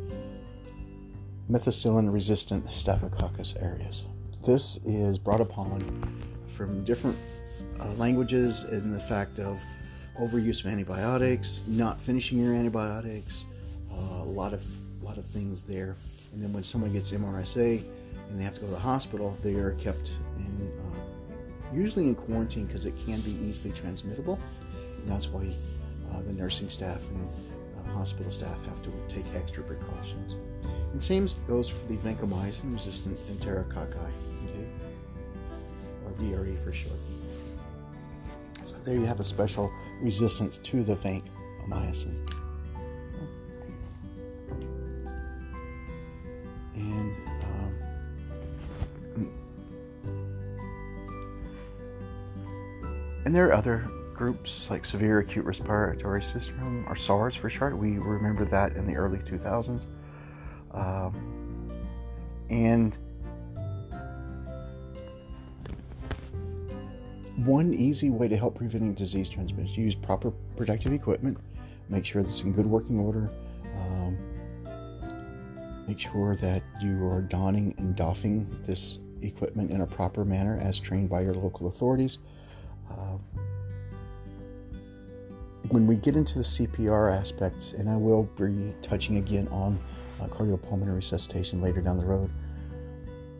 methicillin 1.50 2.12
resistant 2.12 2.64
staphylococcus 2.72 3.54
aureus. 3.60 4.04
This 4.44 4.78
is 4.84 5.18
brought 5.18 5.40
upon 5.40 6.22
from 6.46 6.84
different 6.84 7.16
uh, 7.80 7.90
languages 7.94 8.62
in 8.64 8.92
the 8.92 9.00
fact 9.00 9.40
of 9.40 9.60
overuse 10.20 10.64
of 10.64 10.70
antibiotics, 10.70 11.64
not 11.66 12.00
finishing 12.00 12.38
your 12.38 12.54
antibiotics, 12.54 13.44
uh, 13.92 14.22
a 14.22 14.24
lot 14.24 14.54
of 14.54 14.64
lot 15.02 15.18
of 15.18 15.26
things 15.26 15.62
there. 15.62 15.96
And 16.32 16.42
then 16.42 16.52
when 16.52 16.62
someone 16.62 16.92
gets 16.92 17.10
MRSA 17.10 17.82
and 18.28 18.38
they 18.38 18.44
have 18.44 18.54
to 18.54 18.60
go 18.60 18.66
to 18.66 18.72
the 18.72 18.78
hospital, 18.78 19.36
they 19.42 19.54
are 19.54 19.72
kept 19.72 20.12
in 20.36 20.72
uh, 20.78 21.74
usually 21.74 22.06
in 22.06 22.14
quarantine 22.14 22.66
because 22.66 22.86
it 22.86 22.94
can 23.04 23.20
be 23.22 23.32
easily 23.32 23.72
transmittable. 23.72 24.38
And 24.98 25.10
that's 25.10 25.26
why 25.26 25.52
uh, 26.12 26.22
the 26.22 26.32
nursing 26.32 26.70
staff 26.70 27.00
and 27.10 27.28
hospital 27.92 28.30
staff 28.32 28.56
have 28.66 28.82
to 28.82 28.92
take 29.08 29.24
extra 29.34 29.62
precautions. 29.62 30.34
And 30.92 31.02
same 31.02 31.28
goes 31.46 31.68
for 31.68 31.86
the 31.86 31.96
vancomycin 31.96 32.72
resistant 32.72 33.18
enterococci, 33.28 33.96
okay? 33.96 34.66
or 36.04 36.12
VRE 36.12 36.62
for 36.62 36.72
short 36.72 36.98
So 38.64 38.74
there 38.84 38.94
you 38.94 39.04
have 39.04 39.20
a 39.20 39.24
special 39.24 39.70
resistance 40.00 40.58
to 40.58 40.82
the 40.82 40.94
vancomycin. 40.96 42.14
And 46.74 47.16
um, 47.42 47.74
and 53.24 53.34
there 53.34 53.48
are 53.48 53.54
other 53.54 53.84
groups 54.16 54.68
like 54.70 54.84
severe 54.84 55.18
acute 55.20 55.44
respiratory 55.44 56.22
syndrome 56.22 56.86
or 56.88 56.96
SARS 56.96 57.36
for 57.36 57.50
short. 57.50 57.76
We 57.76 57.98
remember 57.98 58.44
that 58.46 58.74
in 58.76 58.86
the 58.86 58.94
early 58.96 59.18
2000s. 59.18 59.86
Um, 60.72 61.70
and 62.48 62.96
one 67.44 67.74
easy 67.74 68.10
way 68.10 68.28
to 68.28 68.36
help 68.36 68.56
preventing 68.56 68.94
disease 68.94 69.28
transmission 69.28 69.70
is 69.70 69.76
use 69.76 69.94
proper 69.94 70.30
protective 70.56 70.92
equipment 70.92 71.36
make 71.88 72.04
sure 72.04 72.22
it's 72.22 72.40
in 72.40 72.52
good 72.52 72.66
working 72.66 72.98
order 72.98 73.30
um, 73.78 74.16
make 75.86 76.00
sure 76.00 76.34
that 76.36 76.62
you 76.80 77.06
are 77.06 77.20
donning 77.20 77.74
and 77.78 77.94
doffing 77.94 78.48
this 78.66 78.98
equipment 79.20 79.70
in 79.70 79.82
a 79.82 79.86
proper 79.86 80.24
manner 80.24 80.58
as 80.62 80.78
trained 80.78 81.10
by 81.10 81.20
your 81.20 81.34
local 81.34 81.68
authorities 81.68 82.18
uh, 82.90 83.18
when 85.70 85.86
we 85.86 85.96
get 85.96 86.16
into 86.16 86.34
the 86.34 86.44
cpr 86.44 87.14
aspect 87.14 87.74
and 87.78 87.88
i 87.88 87.96
will 87.96 88.24
be 88.38 88.72
touching 88.82 89.16
again 89.18 89.48
on 89.48 89.78
uh, 90.20 90.26
cardiopulmonary 90.26 90.96
resuscitation 90.96 91.60
later 91.60 91.80
down 91.80 91.96
the 91.96 92.04
road 92.04 92.30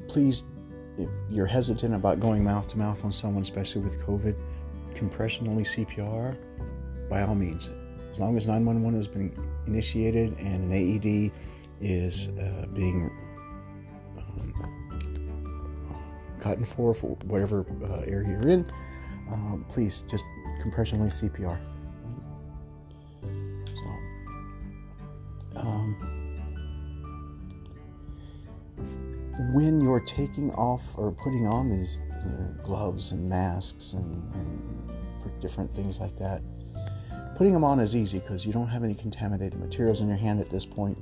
please 0.08 0.44
if 0.98 1.08
you're 1.30 1.46
hesitant 1.46 1.94
about 1.94 2.20
going 2.20 2.42
mouth 2.42 2.66
to 2.68 2.78
mouth 2.78 3.04
on 3.04 3.12
someone, 3.12 3.42
especially 3.42 3.82
with 3.82 3.98
COVID, 4.00 4.34
compression 4.94 5.48
only 5.48 5.64
CPR, 5.64 6.36
by 7.10 7.22
all 7.22 7.34
means. 7.34 7.68
As 8.10 8.18
long 8.18 8.36
as 8.36 8.46
911 8.46 8.98
has 8.98 9.08
been 9.08 9.32
initiated 9.66 10.38
and 10.38 10.72
an 10.72 10.72
AED 10.72 11.32
is 11.80 12.28
uh, 12.28 12.66
being 12.72 13.10
um, 14.16 14.54
gotten 16.40 16.64
for 16.64 16.94
for 16.94 17.08
whatever 17.24 17.66
uh, 17.84 18.00
area 18.06 18.30
you're 18.30 18.48
in, 18.48 18.70
um, 19.30 19.66
please 19.68 20.02
just 20.08 20.24
compression 20.62 20.98
only 20.98 21.10
CPR. 21.10 21.58
When 29.56 29.80
you're 29.80 30.00
taking 30.00 30.50
off 30.50 30.82
or 30.98 31.10
putting 31.10 31.46
on 31.46 31.70
these 31.70 31.98
you 32.10 32.30
know, 32.30 32.54
gloves 32.62 33.12
and 33.12 33.26
masks 33.26 33.94
and, 33.94 34.30
and 34.34 35.40
different 35.40 35.74
things 35.74 35.98
like 35.98 36.14
that, 36.18 36.42
putting 37.38 37.54
them 37.54 37.64
on 37.64 37.80
is 37.80 37.96
easy 37.96 38.18
because 38.18 38.44
you 38.44 38.52
don't 38.52 38.68
have 38.68 38.84
any 38.84 38.92
contaminated 38.92 39.58
materials 39.58 40.02
in 40.02 40.08
your 40.08 40.16
hand 40.18 40.42
at 40.42 40.50
this 40.50 40.66
point. 40.66 40.98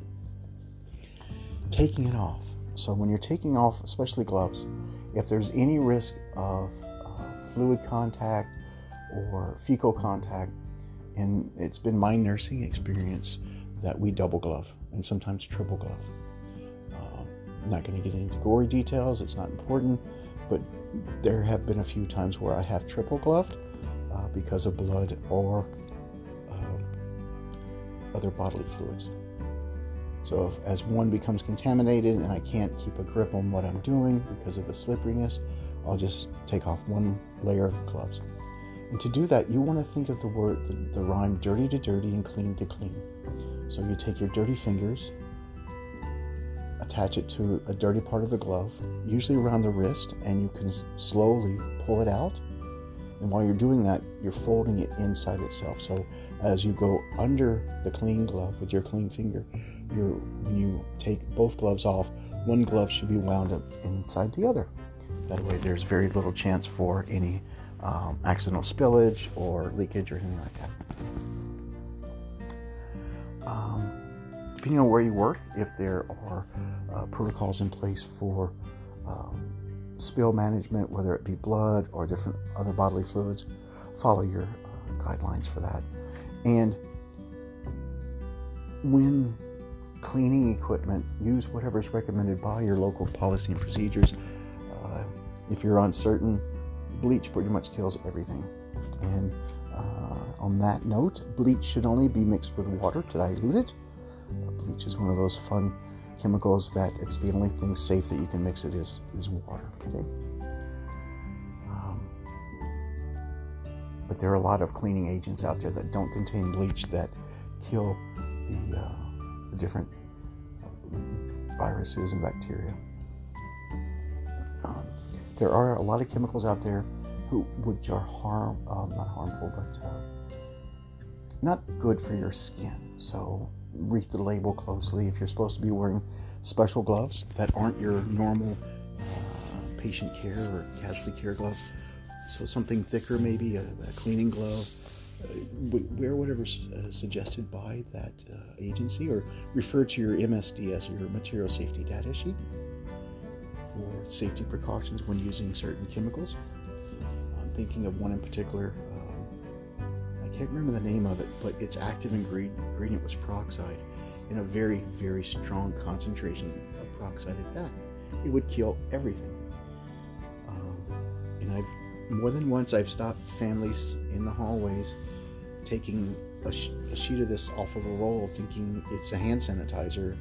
Taking 1.72 2.06
it 2.06 2.14
off. 2.14 2.44
So 2.76 2.94
when 2.94 3.08
you're 3.08 3.18
taking 3.18 3.56
off, 3.56 3.82
especially 3.82 4.24
gloves, 4.24 4.68
if 5.16 5.28
there's 5.28 5.50
any 5.50 5.80
risk 5.80 6.14
of 6.36 6.70
uh, 6.84 7.24
fluid 7.54 7.80
contact 7.84 8.50
or 9.16 9.58
fecal 9.66 9.92
contact, 9.92 10.52
and 11.16 11.50
it's 11.56 11.80
been 11.80 11.98
my 11.98 12.14
nursing 12.14 12.62
experience 12.62 13.40
that 13.82 13.98
we 13.98 14.12
double 14.12 14.38
glove 14.38 14.72
and 14.92 15.04
sometimes 15.04 15.44
triple 15.44 15.76
glove. 15.76 16.23
I'm 17.64 17.70
not 17.70 17.82
going 17.82 18.00
to 18.00 18.08
get 18.08 18.18
into 18.18 18.34
gory 18.36 18.66
details, 18.66 19.22
it's 19.22 19.36
not 19.36 19.48
important, 19.48 19.98
but 20.50 20.60
there 21.22 21.42
have 21.42 21.66
been 21.66 21.80
a 21.80 21.84
few 21.84 22.06
times 22.06 22.38
where 22.38 22.54
I 22.54 22.62
have 22.62 22.86
triple 22.86 23.18
gloved 23.18 23.56
uh, 24.12 24.28
because 24.28 24.66
of 24.66 24.76
blood 24.76 25.18
or 25.30 25.66
uh, 26.50 28.16
other 28.16 28.30
bodily 28.30 28.64
fluids. 28.76 29.08
So, 30.24 30.46
if, 30.46 30.66
as 30.66 30.84
one 30.84 31.10
becomes 31.10 31.42
contaminated 31.42 32.16
and 32.16 32.30
I 32.32 32.40
can't 32.40 32.72
keep 32.78 32.98
a 32.98 33.02
grip 33.02 33.34
on 33.34 33.50
what 33.50 33.64
I'm 33.64 33.80
doing 33.80 34.24
because 34.38 34.56
of 34.56 34.66
the 34.66 34.74
slipperiness, 34.74 35.38
I'll 35.86 35.98
just 35.98 36.28
take 36.46 36.66
off 36.66 36.86
one 36.86 37.18
layer 37.42 37.66
of 37.66 37.86
gloves. 37.86 38.20
And 38.90 39.00
to 39.00 39.08
do 39.08 39.26
that, 39.26 39.50
you 39.50 39.60
want 39.60 39.78
to 39.78 39.84
think 39.84 40.08
of 40.08 40.20
the 40.20 40.28
word, 40.28 40.66
the, 40.66 40.98
the 40.98 41.02
rhyme 41.02 41.36
dirty 41.36 41.68
to 41.68 41.78
dirty 41.78 42.08
and 42.08 42.24
clean 42.24 42.54
to 42.56 42.64
clean. 42.64 42.94
So, 43.68 43.82
you 43.82 43.96
take 43.96 44.20
your 44.20 44.30
dirty 44.30 44.54
fingers 44.54 45.12
attach 46.84 47.18
it 47.18 47.28
to 47.30 47.62
a 47.66 47.74
dirty 47.74 48.00
part 48.00 48.22
of 48.22 48.30
the 48.30 48.38
glove, 48.38 48.72
usually 49.04 49.38
around 49.38 49.62
the 49.62 49.70
wrist, 49.70 50.14
and 50.24 50.42
you 50.42 50.48
can 50.48 50.72
slowly 50.96 51.58
pull 51.84 52.00
it 52.00 52.08
out. 52.08 52.32
And 53.20 53.30
while 53.30 53.44
you're 53.44 53.54
doing 53.54 53.82
that, 53.84 54.02
you're 54.22 54.32
folding 54.32 54.80
it 54.80 54.90
inside 54.98 55.40
itself. 55.40 55.80
So 55.80 56.04
as 56.42 56.64
you 56.64 56.72
go 56.72 57.00
under 57.18 57.62
the 57.84 57.90
clean 57.90 58.26
glove 58.26 58.60
with 58.60 58.72
your 58.72 58.82
clean 58.82 59.08
finger, 59.08 59.44
you're, 59.94 60.18
when 60.42 60.56
you 60.56 60.84
take 60.98 61.20
both 61.34 61.56
gloves 61.56 61.84
off, 61.84 62.10
one 62.46 62.62
glove 62.62 62.90
should 62.90 63.08
be 63.08 63.16
wound 63.16 63.52
up 63.52 63.62
inside 63.84 64.34
the 64.34 64.46
other. 64.46 64.68
That 65.28 65.40
way, 65.40 65.56
there's 65.58 65.82
very 65.82 66.08
little 66.10 66.32
chance 66.32 66.66
for 66.66 67.06
any 67.08 67.42
um, 67.82 68.18
accidental 68.24 68.62
spillage 68.62 69.28
or 69.36 69.72
leakage 69.74 70.12
or 70.12 70.16
anything 70.16 70.40
like 70.40 70.54
that. 70.60 70.70
Um, 73.46 74.03
depending 74.64 74.80
on 74.80 74.88
where 74.88 75.02
you 75.02 75.12
work, 75.12 75.38
if 75.58 75.76
there 75.76 76.06
are 76.26 76.46
uh, 76.94 77.04
protocols 77.08 77.60
in 77.60 77.68
place 77.68 78.02
for 78.02 78.50
um, 79.06 79.52
spill 79.98 80.32
management, 80.32 80.88
whether 80.88 81.14
it 81.14 81.22
be 81.22 81.34
blood 81.34 81.86
or 81.92 82.06
different 82.06 82.34
other 82.56 82.72
bodily 82.72 83.02
fluids, 83.02 83.44
follow 84.00 84.22
your 84.22 84.44
uh, 84.44 84.92
guidelines 85.02 85.46
for 85.46 85.60
that. 85.60 85.82
And 86.46 86.74
when 88.82 89.36
cleaning 90.00 90.54
equipment, 90.54 91.04
use 91.20 91.46
whatever 91.46 91.78
is 91.78 91.88
recommended 91.88 92.40
by 92.40 92.62
your 92.62 92.78
local 92.78 93.04
policy 93.04 93.52
and 93.52 93.60
procedures. 93.60 94.14
Uh, 94.82 95.04
if 95.50 95.62
you're 95.62 95.80
uncertain, 95.80 96.40
bleach 97.02 97.30
pretty 97.34 97.50
much 97.50 97.70
kills 97.76 97.98
everything. 98.06 98.42
And 99.02 99.30
uh, 99.74 100.24
on 100.38 100.58
that 100.60 100.86
note, 100.86 101.20
bleach 101.36 101.62
should 101.62 101.84
only 101.84 102.08
be 102.08 102.24
mixed 102.24 102.56
with 102.56 102.66
water 102.66 103.02
to 103.02 103.18
dilute 103.18 103.56
it. 103.56 103.74
Uh, 104.64 104.66
bleach 104.66 104.86
is 104.86 104.96
one 104.96 105.10
of 105.10 105.16
those 105.16 105.36
fun 105.36 105.72
chemicals 106.20 106.70
that 106.72 106.92
it's 107.00 107.18
the 107.18 107.32
only 107.32 107.48
thing 107.48 107.74
safe 107.74 108.08
that 108.08 108.16
you 108.16 108.26
can 108.26 108.42
mix 108.42 108.64
it 108.64 108.74
is 108.74 109.00
is 109.18 109.28
water. 109.28 109.64
Okay. 109.80 110.04
Um, 111.68 112.00
but 114.08 114.18
there 114.18 114.30
are 114.30 114.34
a 114.34 114.40
lot 114.40 114.62
of 114.62 114.72
cleaning 114.72 115.08
agents 115.08 115.44
out 115.44 115.60
there 115.60 115.70
that 115.70 115.92
don't 115.92 116.12
contain 116.12 116.52
bleach 116.52 116.84
that 116.86 117.10
kill 117.68 117.96
the, 118.16 118.78
uh, 118.78 118.92
the 119.50 119.56
different 119.56 119.88
viruses 121.58 122.12
and 122.12 122.22
bacteria. 122.22 122.74
Um, 124.64 124.86
there 125.36 125.50
are 125.50 125.74
a 125.74 125.82
lot 125.82 126.00
of 126.00 126.08
chemicals 126.08 126.44
out 126.44 126.62
there 126.62 126.84
who 127.28 127.42
which 127.64 127.90
are 127.90 128.00
harm 128.00 128.58
um, 128.68 128.90
not 128.90 129.08
harmful 129.08 129.52
but 129.56 129.84
uh, 129.84 130.00
not 131.42 131.62
good 131.78 132.00
for 132.00 132.14
your 132.14 132.32
skin. 132.32 132.94
So 132.98 133.50
read 133.76 134.10
the 134.10 134.22
label 134.22 134.52
closely. 134.52 135.08
If 135.08 135.18
you're 135.18 135.26
supposed 135.26 135.56
to 135.56 135.62
be 135.62 135.70
wearing 135.70 136.02
special 136.42 136.82
gloves 136.82 137.24
that 137.36 137.54
aren't 137.54 137.80
your 137.80 138.02
normal 138.02 138.56
uh, 138.98 139.80
patient 139.80 140.12
care 140.20 140.38
or 140.38 140.64
casualty 140.80 141.20
care 141.20 141.34
glove, 141.34 141.58
so 142.28 142.44
something 142.44 142.82
thicker, 142.82 143.18
maybe 143.18 143.56
a, 143.56 143.62
a 143.62 143.92
cleaning 143.96 144.30
glove, 144.30 144.68
uh, 145.24 145.28
wear 145.70 146.16
whatever's 146.16 146.60
uh, 146.74 146.90
suggested 146.90 147.50
by 147.50 147.84
that 147.92 148.12
uh, 148.32 148.36
agency 148.58 149.08
or 149.10 149.24
refer 149.54 149.84
to 149.84 150.00
your 150.00 150.16
MSDS 150.16 150.90
or 150.94 150.98
your 150.98 151.08
material 151.10 151.48
safety 151.48 151.84
data 151.84 152.12
sheet 152.12 152.34
for 153.72 154.10
safety 154.10 154.44
precautions 154.44 155.02
when 155.04 155.24
using 155.24 155.54
certain 155.54 155.86
chemicals. 155.86 156.34
I'm 157.40 157.50
thinking 157.54 157.86
of 157.86 158.00
one 158.00 158.12
in 158.12 158.18
particular 158.18 158.72
can't 160.36 160.50
remember 160.50 160.72
the 160.72 160.88
name 160.88 161.06
of 161.06 161.20
it, 161.20 161.28
but 161.42 161.60
its 161.60 161.76
active 161.76 162.12
ingredient 162.12 163.02
was 163.02 163.14
peroxide 163.14 163.76
in 164.30 164.38
a 164.38 164.42
very, 164.42 164.78
very 164.94 165.22
strong 165.22 165.72
concentration 165.84 166.52
of 166.80 166.98
peroxide 166.98 167.36
at 167.38 167.54
that. 167.54 167.70
It 168.24 168.30
would 168.30 168.48
kill 168.48 168.76
everything. 168.92 169.30
Um, 170.48 170.76
and 171.40 171.52
I've 171.52 172.10
more 172.10 172.30
than 172.30 172.50
once 172.50 172.74
I've 172.74 172.90
stopped 172.90 173.20
families 173.38 173.94
in 174.12 174.24
the 174.24 174.30
hallways 174.30 174.94
taking 175.64 176.14
a, 176.44 176.52
sh- 176.52 176.70
a 176.92 176.96
sheet 176.96 177.20
of 177.20 177.28
this 177.28 177.50
off 177.50 177.76
of 177.76 177.86
a 177.86 177.90
roll, 177.90 178.28
thinking 178.34 178.84
it's 178.90 179.12
a 179.12 179.16
hand 179.16 179.40
sanitizer, 179.40 180.16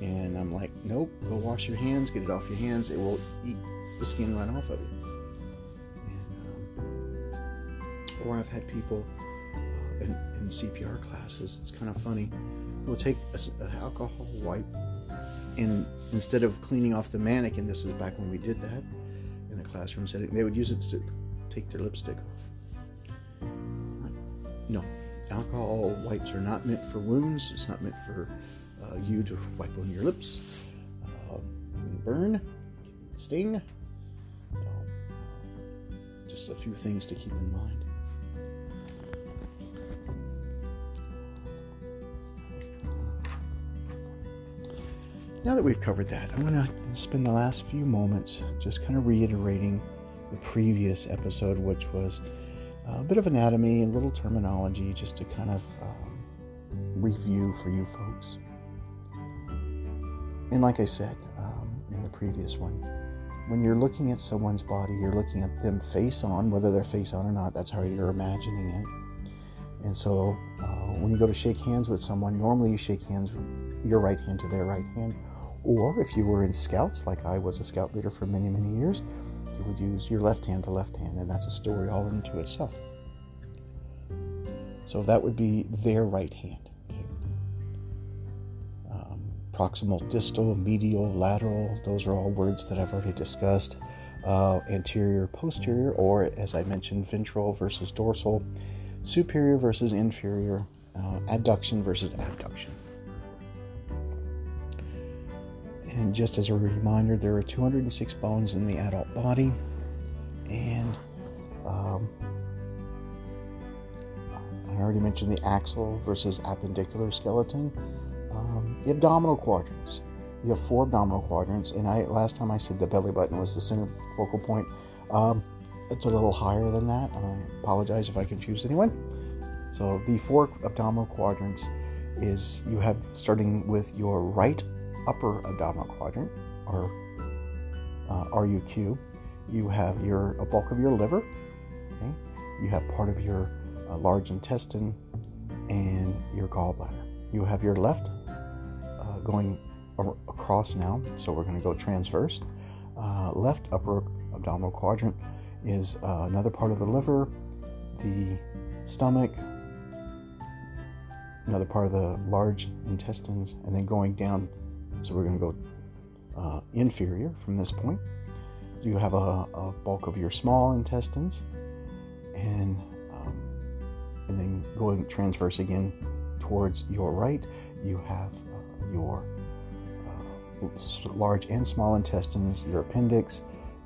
and 0.00 0.38
I'm 0.38 0.52
like, 0.54 0.70
nope, 0.84 1.10
go 1.28 1.36
wash 1.36 1.68
your 1.68 1.76
hands, 1.76 2.10
get 2.10 2.22
it 2.22 2.30
off 2.30 2.48
your 2.48 2.58
hands. 2.58 2.90
It 2.90 2.98
will 2.98 3.20
eat 3.44 3.56
the 3.98 4.06
skin 4.06 4.38
right 4.38 4.48
off 4.48 4.70
of 4.70 4.80
it. 4.80 4.86
And, 6.78 7.34
um, 7.34 8.24
or 8.24 8.38
I've 8.38 8.48
had 8.48 8.66
people 8.68 9.04
in, 10.00 10.10
in 10.40 10.48
CPR 10.48 11.00
classes. 11.02 11.58
It's 11.60 11.70
kind 11.70 11.88
of 11.88 12.00
funny. 12.02 12.30
We'll 12.86 12.96
take 12.96 13.16
an 13.60 13.70
alcohol 13.80 14.26
wipe, 14.34 14.64
and 15.56 15.86
instead 16.12 16.42
of 16.42 16.58
cleaning 16.62 16.94
off 16.94 17.10
the 17.10 17.18
mannequin, 17.18 17.66
this 17.66 17.84
is 17.84 17.92
back 17.92 18.18
when 18.18 18.30
we 18.30 18.38
did 18.38 18.60
that 18.62 18.82
in 19.52 19.60
a 19.60 19.62
classroom 19.62 20.06
setting, 20.06 20.28
they 20.30 20.44
would 20.44 20.56
use 20.56 20.70
it 20.70 20.80
to 20.90 21.02
take 21.50 21.68
their 21.70 21.80
lipstick 21.80 22.16
off. 22.16 23.48
No, 24.68 24.84
alcohol 25.30 25.90
wipes 26.04 26.30
are 26.32 26.40
not 26.40 26.66
meant 26.66 26.84
for 26.92 26.98
wounds. 26.98 27.50
It's 27.52 27.68
not 27.68 27.82
meant 27.82 27.94
for 28.06 28.28
uh, 28.82 28.96
you 29.06 29.22
to 29.24 29.38
wipe 29.56 29.76
on 29.78 29.90
your 29.90 30.04
lips. 30.04 30.40
Uh, 31.04 31.38
burn, 32.04 32.40
sting. 33.14 33.60
So, 34.52 34.60
just 36.28 36.50
a 36.50 36.54
few 36.54 36.74
things 36.74 37.04
to 37.06 37.14
keep 37.14 37.32
in 37.32 37.52
mind. 37.52 37.84
Now 45.48 45.54
that 45.54 45.62
we've 45.62 45.80
covered 45.80 46.10
that, 46.10 46.30
I'm 46.34 46.42
going 46.42 46.52
to 46.52 46.70
spend 46.92 47.26
the 47.26 47.30
last 47.30 47.62
few 47.62 47.86
moments 47.86 48.42
just 48.60 48.84
kind 48.84 48.98
of 48.98 49.06
reiterating 49.06 49.80
the 50.30 50.36
previous 50.40 51.06
episode, 51.06 51.56
which 51.56 51.86
was 51.86 52.20
a 52.86 53.02
bit 53.02 53.16
of 53.16 53.26
anatomy, 53.26 53.82
a 53.82 53.86
little 53.86 54.10
terminology, 54.10 54.92
just 54.92 55.16
to 55.16 55.24
kind 55.24 55.48
of 55.48 55.62
um, 55.80 57.02
review 57.02 57.54
for 57.62 57.70
you 57.70 57.86
folks. 57.86 58.36
And 60.50 60.60
like 60.60 60.80
I 60.80 60.84
said 60.84 61.16
um, 61.38 61.82
in 61.92 62.04
the 62.04 62.10
previous 62.10 62.58
one, 62.58 62.82
when 63.48 63.64
you're 63.64 63.74
looking 63.74 64.12
at 64.12 64.20
someone's 64.20 64.62
body, 64.62 64.92
you're 65.00 65.14
looking 65.14 65.42
at 65.42 65.62
them 65.62 65.80
face 65.80 66.24
on, 66.24 66.50
whether 66.50 66.70
they're 66.70 66.84
face 66.84 67.14
on 67.14 67.24
or 67.24 67.32
not, 67.32 67.54
that's 67.54 67.70
how 67.70 67.80
you're 67.80 68.10
imagining 68.10 68.68
it. 68.68 68.86
And 69.86 69.96
so 69.96 70.36
uh, 70.62 70.66
when 71.00 71.10
you 71.10 71.16
go 71.16 71.26
to 71.26 71.32
shake 71.32 71.58
hands 71.58 71.88
with 71.88 72.02
someone, 72.02 72.36
normally 72.36 72.70
you 72.70 72.76
shake 72.76 73.02
hands 73.04 73.32
your 73.84 74.00
right 74.00 74.20
hand 74.20 74.40
to 74.40 74.48
their 74.48 74.64
right 74.64 74.86
hand 74.94 75.14
or 75.64 76.00
if 76.00 76.16
you 76.16 76.24
were 76.24 76.44
in 76.44 76.52
scouts, 76.52 77.06
like 77.06 77.24
I 77.24 77.38
was 77.38 77.60
a 77.60 77.64
scout 77.64 77.94
leader 77.94 78.10
for 78.10 78.26
many, 78.26 78.48
many 78.48 78.76
years, 78.76 79.02
you 79.58 79.64
would 79.64 79.78
use 79.78 80.10
your 80.10 80.20
left 80.20 80.46
hand 80.46 80.64
to 80.64 80.70
left 80.70 80.96
hand, 80.96 81.18
and 81.18 81.28
that's 81.28 81.46
a 81.46 81.50
story 81.50 81.88
all 81.88 82.06
into 82.08 82.38
itself. 82.38 82.74
So 84.86 85.02
that 85.02 85.22
would 85.22 85.36
be 85.36 85.66
their 85.84 86.04
right 86.04 86.32
hand. 86.32 86.70
Um, 88.90 89.20
proximal, 89.52 90.10
distal, 90.10 90.54
medial, 90.54 91.12
lateral, 91.12 91.78
those 91.84 92.06
are 92.06 92.12
all 92.12 92.30
words 92.30 92.64
that 92.68 92.78
I've 92.78 92.92
already 92.92 93.12
discussed. 93.12 93.76
Uh, 94.24 94.60
anterior, 94.70 95.26
posterior, 95.28 95.92
or 95.92 96.30
as 96.36 96.54
I 96.54 96.62
mentioned, 96.62 97.10
ventral 97.10 97.52
versus 97.52 97.92
dorsal, 97.92 98.42
superior 99.02 99.58
versus 99.58 99.92
inferior, 99.92 100.64
uh, 100.96 101.20
adduction 101.28 101.82
versus 101.82 102.14
abduction. 102.14 102.72
And 105.98 106.14
just 106.14 106.38
as 106.38 106.48
a 106.48 106.54
reminder, 106.54 107.16
there 107.16 107.34
are 107.34 107.42
206 107.42 108.14
bones 108.14 108.54
in 108.54 108.68
the 108.68 108.78
adult 108.78 109.12
body, 109.14 109.52
and 110.48 110.96
um, 111.66 112.08
I 114.68 114.74
already 114.74 115.00
mentioned 115.00 115.36
the 115.36 115.44
axial 115.44 115.98
versus 116.06 116.38
appendicular 116.44 117.12
skeleton. 117.12 117.72
Um, 118.30 118.80
the 118.84 118.92
abdominal 118.92 119.36
quadrants. 119.36 120.00
You 120.44 120.50
have 120.50 120.60
four 120.68 120.84
abdominal 120.84 121.22
quadrants, 121.22 121.72
and 121.72 121.88
I 121.88 122.02
last 122.02 122.36
time 122.36 122.52
I 122.52 122.58
said 122.58 122.78
the 122.78 122.86
belly 122.86 123.10
button 123.10 123.40
was 123.40 123.56
the 123.56 123.60
center 123.60 123.88
focal 124.16 124.38
point. 124.38 124.68
Um, 125.10 125.42
it's 125.90 126.04
a 126.04 126.08
little 126.08 126.32
higher 126.32 126.70
than 126.70 126.86
that. 126.86 127.10
I 127.12 127.60
apologize 127.60 128.08
if 128.08 128.16
I 128.16 128.24
confused 128.24 128.64
anyone. 128.64 128.92
So 129.76 130.00
the 130.06 130.18
four 130.18 130.48
abdominal 130.64 131.06
quadrants 131.06 131.64
is 132.18 132.62
you 132.68 132.78
have 132.78 132.96
starting 133.14 133.66
with 133.66 133.92
your 133.96 134.22
right 134.22 134.62
upper 135.08 135.46
abdominal 135.46 135.86
quadrant, 135.86 136.30
or 136.66 136.90
uh, 138.10 138.24
RUQ, 138.26 138.98
you 139.50 139.68
have 139.68 140.04
your 140.04 140.36
a 140.38 140.44
bulk 140.44 140.70
of 140.70 140.78
your 140.78 140.92
liver. 140.92 141.24
Okay? 141.96 142.12
You 142.62 142.68
have 142.68 142.86
part 142.88 143.08
of 143.08 143.20
your 143.20 143.50
uh, 143.88 143.96
large 143.96 144.30
intestine 144.30 144.94
and 145.68 146.14
your 146.34 146.48
gallbladder. 146.48 147.04
You 147.32 147.44
have 147.44 147.62
your 147.62 147.76
left 147.76 148.08
uh, 148.28 149.18
going 149.24 149.58
across 150.28 150.74
now, 150.74 151.00
so 151.18 151.32
we're 151.32 151.44
going 151.44 151.56
to 151.56 151.62
go 151.62 151.74
transverse. 151.74 152.40
Uh, 152.96 153.32
left 153.32 153.66
upper 153.72 154.02
abdominal 154.34 154.70
quadrant 154.70 155.14
is 155.64 155.96
uh, 156.02 156.26
another 156.28 156.50
part 156.50 156.70
of 156.70 156.78
the 156.78 156.84
liver, 156.84 157.28
the 158.02 158.38
stomach, 158.86 159.32
another 161.46 161.64
part 161.64 161.86
of 161.86 161.92
the 161.92 162.18
large 162.30 162.68
intestines, 162.86 163.54
and 163.64 163.74
then 163.74 163.84
going 163.84 164.14
down 164.14 164.48
so 165.02 165.14
we're 165.14 165.24
going 165.24 165.38
to 165.38 165.40
go 165.40 165.54
uh, 166.36 166.60
inferior 166.74 167.32
from 167.44 167.56
this 167.56 167.72
point. 167.72 167.98
You 168.82 168.96
have 168.96 169.14
a, 169.14 169.46
a, 169.54 169.74
bulk 169.84 170.06
of 170.06 170.16
your 170.16 170.30
small 170.30 170.72
intestines, 170.72 171.40
and 172.34 172.76
um, 173.12 173.36
and 174.28 174.38
then 174.38 174.64
going 174.78 175.06
transverse 175.08 175.58
again 175.58 175.92
towards 176.38 176.84
your 176.88 177.12
right, 177.12 177.42
you 177.84 177.96
have 177.96 178.30
uh, 178.32 178.92
your 178.92 179.24
uh, 180.06 180.68
large 181.08 181.46
and 181.46 181.66
small 181.66 181.96
intestines, 181.96 182.62
your 182.70 182.80
appendix, 182.80 183.42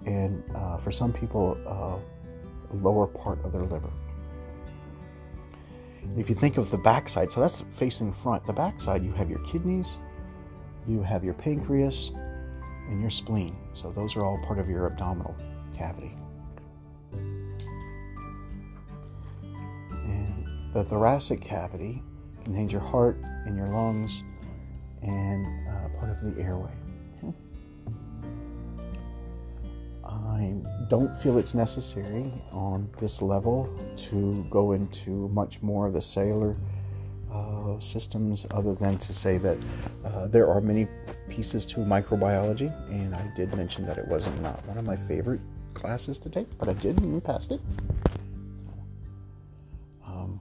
and 0.07 0.43
uh, 0.55 0.77
for 0.77 0.93
some 0.93 1.13
people, 1.13 1.57
uh, 1.67 1.97
lower 2.77 3.07
part 3.07 3.43
of 3.45 3.53
their 3.53 3.63
liver. 3.63 3.91
If 6.17 6.29
you 6.29 6.35
think 6.35 6.59
of 6.59 6.71
the 6.71 6.77
backside, 6.77 7.31
so 7.31 7.41
that's 7.41 7.65
facing 7.77 8.13
front. 8.13 8.47
The 8.47 8.53
backside, 8.53 9.03
you 9.03 9.13
have 9.13 9.31
your 9.31 9.39
kidneys, 9.41 9.87
you 10.87 11.03
have 11.03 11.25
your 11.25 11.35
pancreas, 11.35 12.11
and 12.89 13.01
your 13.01 13.11
spleen. 13.11 13.57
So 13.75 13.91
those 13.91 14.17
are 14.17 14.25
all 14.25 14.39
part 14.47 14.59
of 14.59 14.69
your 14.69 14.87
abdominal 14.87 15.35
cavity. 15.77 16.15
And 19.91 20.47
the 20.75 20.85
thoracic 20.85 21.41
cavity 21.41 22.03
contains 22.45 22.73
your 22.73 22.81
heart 22.81 23.17
and 23.47 23.57
your 23.57 23.69
lungs 23.69 24.23
and 25.03 25.69
uh, 25.69 25.89
part 25.99 26.11
of 26.11 26.35
the 26.35 26.41
airway. 26.41 26.73
I 30.05 30.61
don't 30.89 31.15
feel 31.23 31.39
it's 31.39 31.55
necessary 31.55 32.31
on 32.51 32.91
this 32.99 33.23
level 33.23 33.75
to 34.11 34.45
go 34.51 34.73
into 34.73 35.29
much 35.29 35.63
more 35.63 35.87
of 35.87 35.95
the 35.95 36.03
cellular 36.03 36.57
uh, 37.33 37.81
systems 37.81 38.47
other 38.51 38.75
than 38.75 38.99
to 38.99 39.13
say 39.13 39.39
that 39.39 39.59
uh, 40.05 40.27
there 40.27 40.49
are 40.49 40.61
many 40.61 40.87
pieces 41.29 41.65
to 41.67 41.79
microbiology, 41.79 42.71
and 42.91 43.15
I 43.15 43.33
did 43.35 43.55
mention 43.55 43.87
that 43.87 43.99
it 43.99 44.07
wasn't 44.07 44.41
not 44.43 44.65
one 44.67 44.79
of 44.79 44.85
my 44.85 44.97
favorite 44.97 45.41
classes 45.75 46.19
to 46.19 46.29
take, 46.29 46.47
but 46.59 46.69
I 46.69 46.75
did 46.75 47.01
and 47.01 47.23
passed 47.25 47.51
it. 47.51 47.61
Um, 50.07 50.41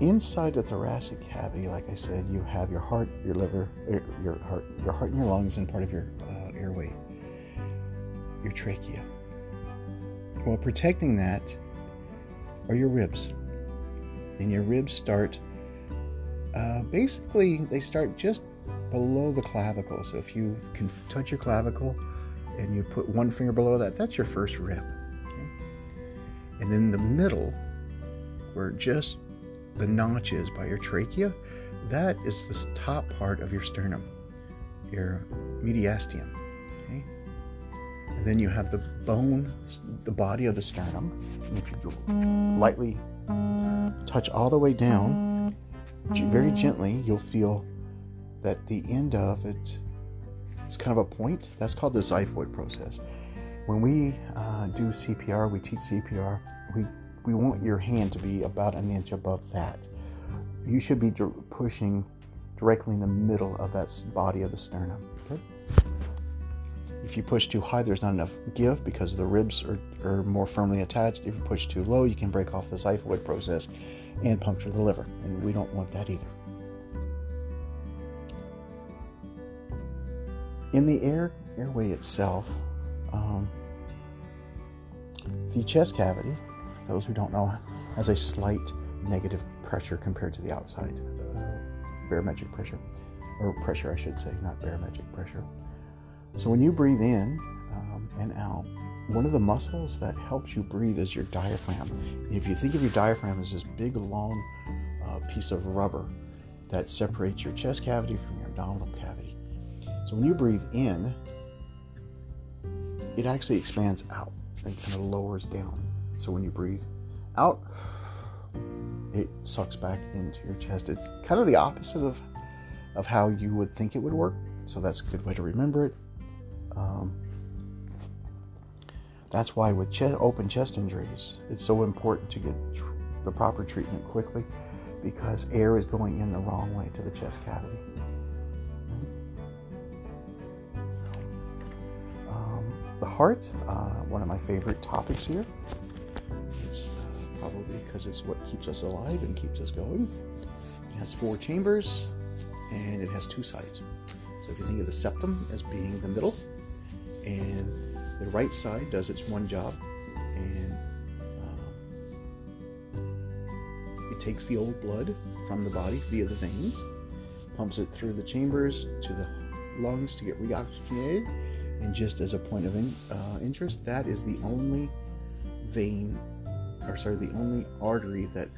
inside 0.00 0.54
the 0.54 0.62
thoracic 0.62 1.20
cavity, 1.20 1.68
like 1.68 1.88
I 1.90 1.94
said, 1.94 2.26
you 2.30 2.42
have 2.44 2.70
your 2.70 2.80
heart, 2.80 3.08
your 3.24 3.34
liver, 3.34 3.68
er, 3.90 4.02
your 4.22 4.38
heart, 4.38 4.64
your 4.82 4.92
heart 4.92 5.10
and 5.10 5.20
your 5.20 5.28
lungs, 5.28 5.58
and 5.58 5.68
part 5.68 5.82
of 5.82 5.92
your 5.92 6.06
uh, 6.28 6.58
airway, 6.58 6.92
your 8.42 8.52
trachea. 8.52 9.02
Well, 10.46 10.56
protecting 10.56 11.16
that 11.16 11.42
are 12.68 12.74
your 12.74 12.88
ribs. 12.88 13.28
And 14.38 14.50
your 14.50 14.62
ribs 14.62 14.92
start, 14.92 15.38
uh, 16.54 16.82
basically, 16.82 17.58
they 17.70 17.80
start 17.80 18.16
just 18.16 18.42
below 18.90 19.32
the 19.32 19.42
clavicle. 19.42 20.02
So 20.04 20.18
if 20.18 20.36
you 20.36 20.58
can 20.74 20.90
touch 21.08 21.30
your 21.30 21.38
clavicle 21.38 21.96
and 22.58 22.74
you 22.74 22.82
put 22.82 23.08
one 23.08 23.30
finger 23.30 23.52
below 23.52 23.78
that, 23.78 23.96
that's 23.96 24.16
your 24.16 24.26
first 24.26 24.58
rib. 24.58 24.82
And 26.60 26.72
then 26.72 26.90
the 26.90 26.98
middle, 26.98 27.52
where 28.54 28.70
just 28.70 29.18
the 29.74 29.86
notch 29.86 30.32
is 30.32 30.48
by 30.56 30.66
your 30.66 30.78
trachea, 30.78 31.32
that 31.90 32.16
is 32.24 32.48
the 32.48 32.74
top 32.74 33.04
part 33.18 33.40
of 33.40 33.52
your 33.52 33.62
sternum, 33.62 34.02
your 34.90 35.20
mediastinum. 35.62 36.45
And 38.08 38.26
then 38.26 38.38
you 38.38 38.48
have 38.48 38.70
the 38.70 38.78
bone, 38.78 39.52
the 40.04 40.12
body 40.12 40.46
of 40.46 40.54
the 40.54 40.62
sternum. 40.62 41.12
And 41.48 41.58
if 41.58 41.70
you 41.70 42.58
lightly 42.58 42.96
touch 44.06 44.28
all 44.28 44.50
the 44.50 44.58
way 44.58 44.72
down, 44.72 45.54
very 46.14 46.50
gently, 46.52 47.02
you'll 47.04 47.18
feel 47.18 47.64
that 48.42 48.64
the 48.66 48.84
end 48.88 49.14
of 49.14 49.44
it 49.44 49.78
is 50.68 50.76
kind 50.76 50.96
of 50.96 50.98
a 50.98 51.04
point. 51.04 51.48
That's 51.58 51.74
called 51.74 51.94
the 51.94 52.00
xiphoid 52.00 52.52
process. 52.52 52.98
When 53.66 53.80
we 53.80 54.14
uh, 54.36 54.68
do 54.68 54.84
CPR, 54.84 55.50
we 55.50 55.58
teach 55.58 55.80
CPR, 55.80 56.38
we, 56.74 56.86
we 57.24 57.34
want 57.34 57.62
your 57.62 57.78
hand 57.78 58.12
to 58.12 58.18
be 58.18 58.44
about 58.44 58.76
an 58.76 58.90
inch 58.90 59.12
above 59.12 59.50
that. 59.52 59.78
You 60.64 60.78
should 60.78 61.00
be 61.00 61.12
pushing 61.50 62.04
directly 62.56 62.94
in 62.94 63.00
the 63.00 63.06
middle 63.06 63.56
of 63.56 63.72
that 63.72 63.92
body 64.14 64.42
of 64.42 64.50
the 64.52 64.56
sternum. 64.56 65.02
Okay? 65.24 65.40
If 67.04 67.16
you 67.16 67.22
push 67.22 67.46
too 67.46 67.60
high, 67.60 67.82
there's 67.82 68.02
not 68.02 68.10
enough 68.10 68.32
give 68.54 68.84
because 68.84 69.16
the 69.16 69.24
ribs 69.24 69.62
are, 69.64 69.78
are 70.04 70.22
more 70.24 70.46
firmly 70.46 70.82
attached. 70.82 71.20
If 71.20 71.34
you 71.34 71.40
push 71.42 71.66
too 71.66 71.84
low, 71.84 72.04
you 72.04 72.16
can 72.16 72.30
break 72.30 72.52
off 72.52 72.68
the 72.68 72.76
xiphoid 72.76 73.24
process 73.24 73.68
and 74.24 74.40
puncture 74.40 74.70
the 74.70 74.82
liver, 74.82 75.06
and 75.24 75.42
we 75.42 75.52
don't 75.52 75.72
want 75.72 75.90
that 75.92 76.10
either. 76.10 76.26
In 80.72 80.86
the 80.86 81.00
air 81.02 81.32
airway 81.56 81.90
itself, 81.90 82.50
um, 83.12 83.48
the 85.54 85.62
chest 85.64 85.96
cavity, 85.96 86.36
for 86.82 86.92
those 86.92 87.04
who 87.04 87.14
don't 87.14 87.32
know, 87.32 87.52
has 87.94 88.08
a 88.08 88.16
slight 88.16 88.60
negative 89.02 89.42
pressure 89.64 89.96
compared 89.96 90.34
to 90.34 90.42
the 90.42 90.52
outside 90.52 90.94
uh, 91.36 91.58
barometric 92.08 92.52
pressure, 92.52 92.78
or 93.40 93.52
pressure, 93.64 93.92
I 93.92 93.96
should 93.96 94.18
say, 94.18 94.32
not 94.42 94.60
barometric 94.60 95.10
pressure. 95.12 95.42
So 96.36 96.50
when 96.50 96.62
you 96.62 96.70
breathe 96.70 97.00
in 97.00 97.38
um, 97.72 98.08
and 98.20 98.32
out, 98.34 98.64
one 99.08 99.24
of 99.24 99.32
the 99.32 99.40
muscles 99.40 99.98
that 100.00 100.16
helps 100.16 100.54
you 100.54 100.62
breathe 100.62 100.98
is 100.98 101.14
your 101.14 101.24
diaphragm. 101.24 101.90
If 102.30 102.46
you 102.46 102.54
think 102.54 102.74
of 102.74 102.82
your 102.82 102.90
diaphragm 102.90 103.40
as 103.40 103.52
this 103.52 103.62
big, 103.62 103.96
long 103.96 104.42
uh, 105.04 105.20
piece 105.32 105.50
of 105.50 105.64
rubber 105.66 106.04
that 106.68 106.90
separates 106.90 107.44
your 107.44 107.52
chest 107.54 107.84
cavity 107.84 108.16
from 108.26 108.38
your 108.38 108.48
abdominal 108.48 108.88
cavity. 108.98 109.36
So 110.08 110.16
when 110.16 110.24
you 110.24 110.34
breathe 110.34 110.62
in, 110.72 111.14
it 113.16 113.26
actually 113.26 113.56
expands 113.56 114.04
out 114.12 114.32
and 114.64 114.76
kind 114.82 114.94
of 114.94 115.00
lowers 115.00 115.44
down. 115.44 115.80
So 116.18 116.32
when 116.32 116.42
you 116.42 116.50
breathe 116.50 116.82
out, 117.38 117.62
it 119.14 119.28
sucks 119.44 119.76
back 119.76 120.00
into 120.12 120.44
your 120.44 120.56
chest. 120.56 120.88
It's 120.88 121.00
kind 121.24 121.40
of 121.40 121.46
the 121.46 121.56
opposite 121.56 122.00
of, 122.00 122.20
of 122.94 123.06
how 123.06 123.28
you 123.28 123.54
would 123.54 123.72
think 123.72 123.96
it 123.96 124.00
would 124.00 124.12
work. 124.12 124.34
So 124.66 124.80
that's 124.80 125.00
a 125.00 125.04
good 125.04 125.24
way 125.24 125.32
to 125.34 125.42
remember 125.42 125.86
it. 125.86 125.94
Um, 126.76 127.14
that's 129.30 129.56
why 129.56 129.72
with 129.72 130.00
open 130.02 130.48
chest 130.48 130.78
injuries, 130.78 131.38
it's 131.50 131.64
so 131.64 131.82
important 131.82 132.30
to 132.30 132.38
get 132.38 132.54
tr- 132.74 132.84
the 133.24 133.32
proper 133.32 133.64
treatment 133.64 134.04
quickly 134.04 134.44
because 135.02 135.46
air 135.52 135.76
is 135.76 135.84
going 135.84 136.20
in 136.20 136.32
the 136.32 136.38
wrong 136.38 136.74
way 136.74 136.90
to 136.94 137.02
the 137.02 137.10
chest 137.10 137.44
cavity. 137.44 137.76
Um, 142.28 142.64
the 143.00 143.06
heart, 143.06 143.50
uh, 143.68 143.90
one 144.08 144.22
of 144.22 144.28
my 144.28 144.38
favorite 144.38 144.80
topics 144.80 145.26
here. 145.26 145.44
It's 146.64 146.88
uh, 146.88 147.40
probably 147.40 147.78
because 147.84 148.06
it's 148.06 148.24
what 148.24 148.42
keeps 148.46 148.68
us 148.68 148.82
alive 148.82 149.22
and 149.22 149.36
keeps 149.36 149.60
us 149.60 149.70
going. 149.70 150.08
It 150.94 150.98
has 150.98 151.12
four 151.12 151.36
chambers 151.36 152.06
and 152.72 153.02
it 153.02 153.08
has 153.10 153.26
two 153.26 153.42
sides. 153.42 153.82
So 154.44 154.52
if 154.52 154.58
you 154.58 154.64
think 154.64 154.80
of 154.80 154.86
the 154.86 154.92
septum 154.92 155.46
as 155.52 155.62
being 155.62 156.00
the 156.00 156.08
middle, 156.08 156.34
and 157.26 157.96
the 158.20 158.26
right 158.26 158.54
side 158.54 158.90
does 158.90 159.10
its 159.10 159.22
one 159.22 159.46
job 159.46 159.74
and 160.36 160.72
uh, 162.94 162.98
it 164.12 164.20
takes 164.20 164.44
the 164.44 164.56
old 164.56 164.80
blood 164.80 165.14
from 165.46 165.64
the 165.64 165.70
body 165.70 166.00
via 166.10 166.24
the 166.24 166.34
veins 166.36 166.82
pumps 167.56 167.78
it 167.78 167.88
through 167.88 168.12
the 168.12 168.22
chambers 168.22 168.86
to 169.02 169.12
the 169.12 169.26
lungs 169.78 170.14
to 170.14 170.24
get 170.24 170.40
reoxygenated 170.42 171.26
and 171.82 171.94
just 171.94 172.20
as 172.20 172.32
a 172.32 172.38
point 172.38 172.64
of 172.64 172.74
in, 172.74 172.94
uh, 173.10 173.38
interest 173.42 173.84
that 173.84 174.06
is 174.06 174.24
the 174.24 174.38
only 174.42 174.88
vein 175.64 176.18
or 176.86 176.96
sorry 176.96 177.16
the 177.16 177.32
only 177.32 177.66
artery 177.82 178.26
that 178.32 178.48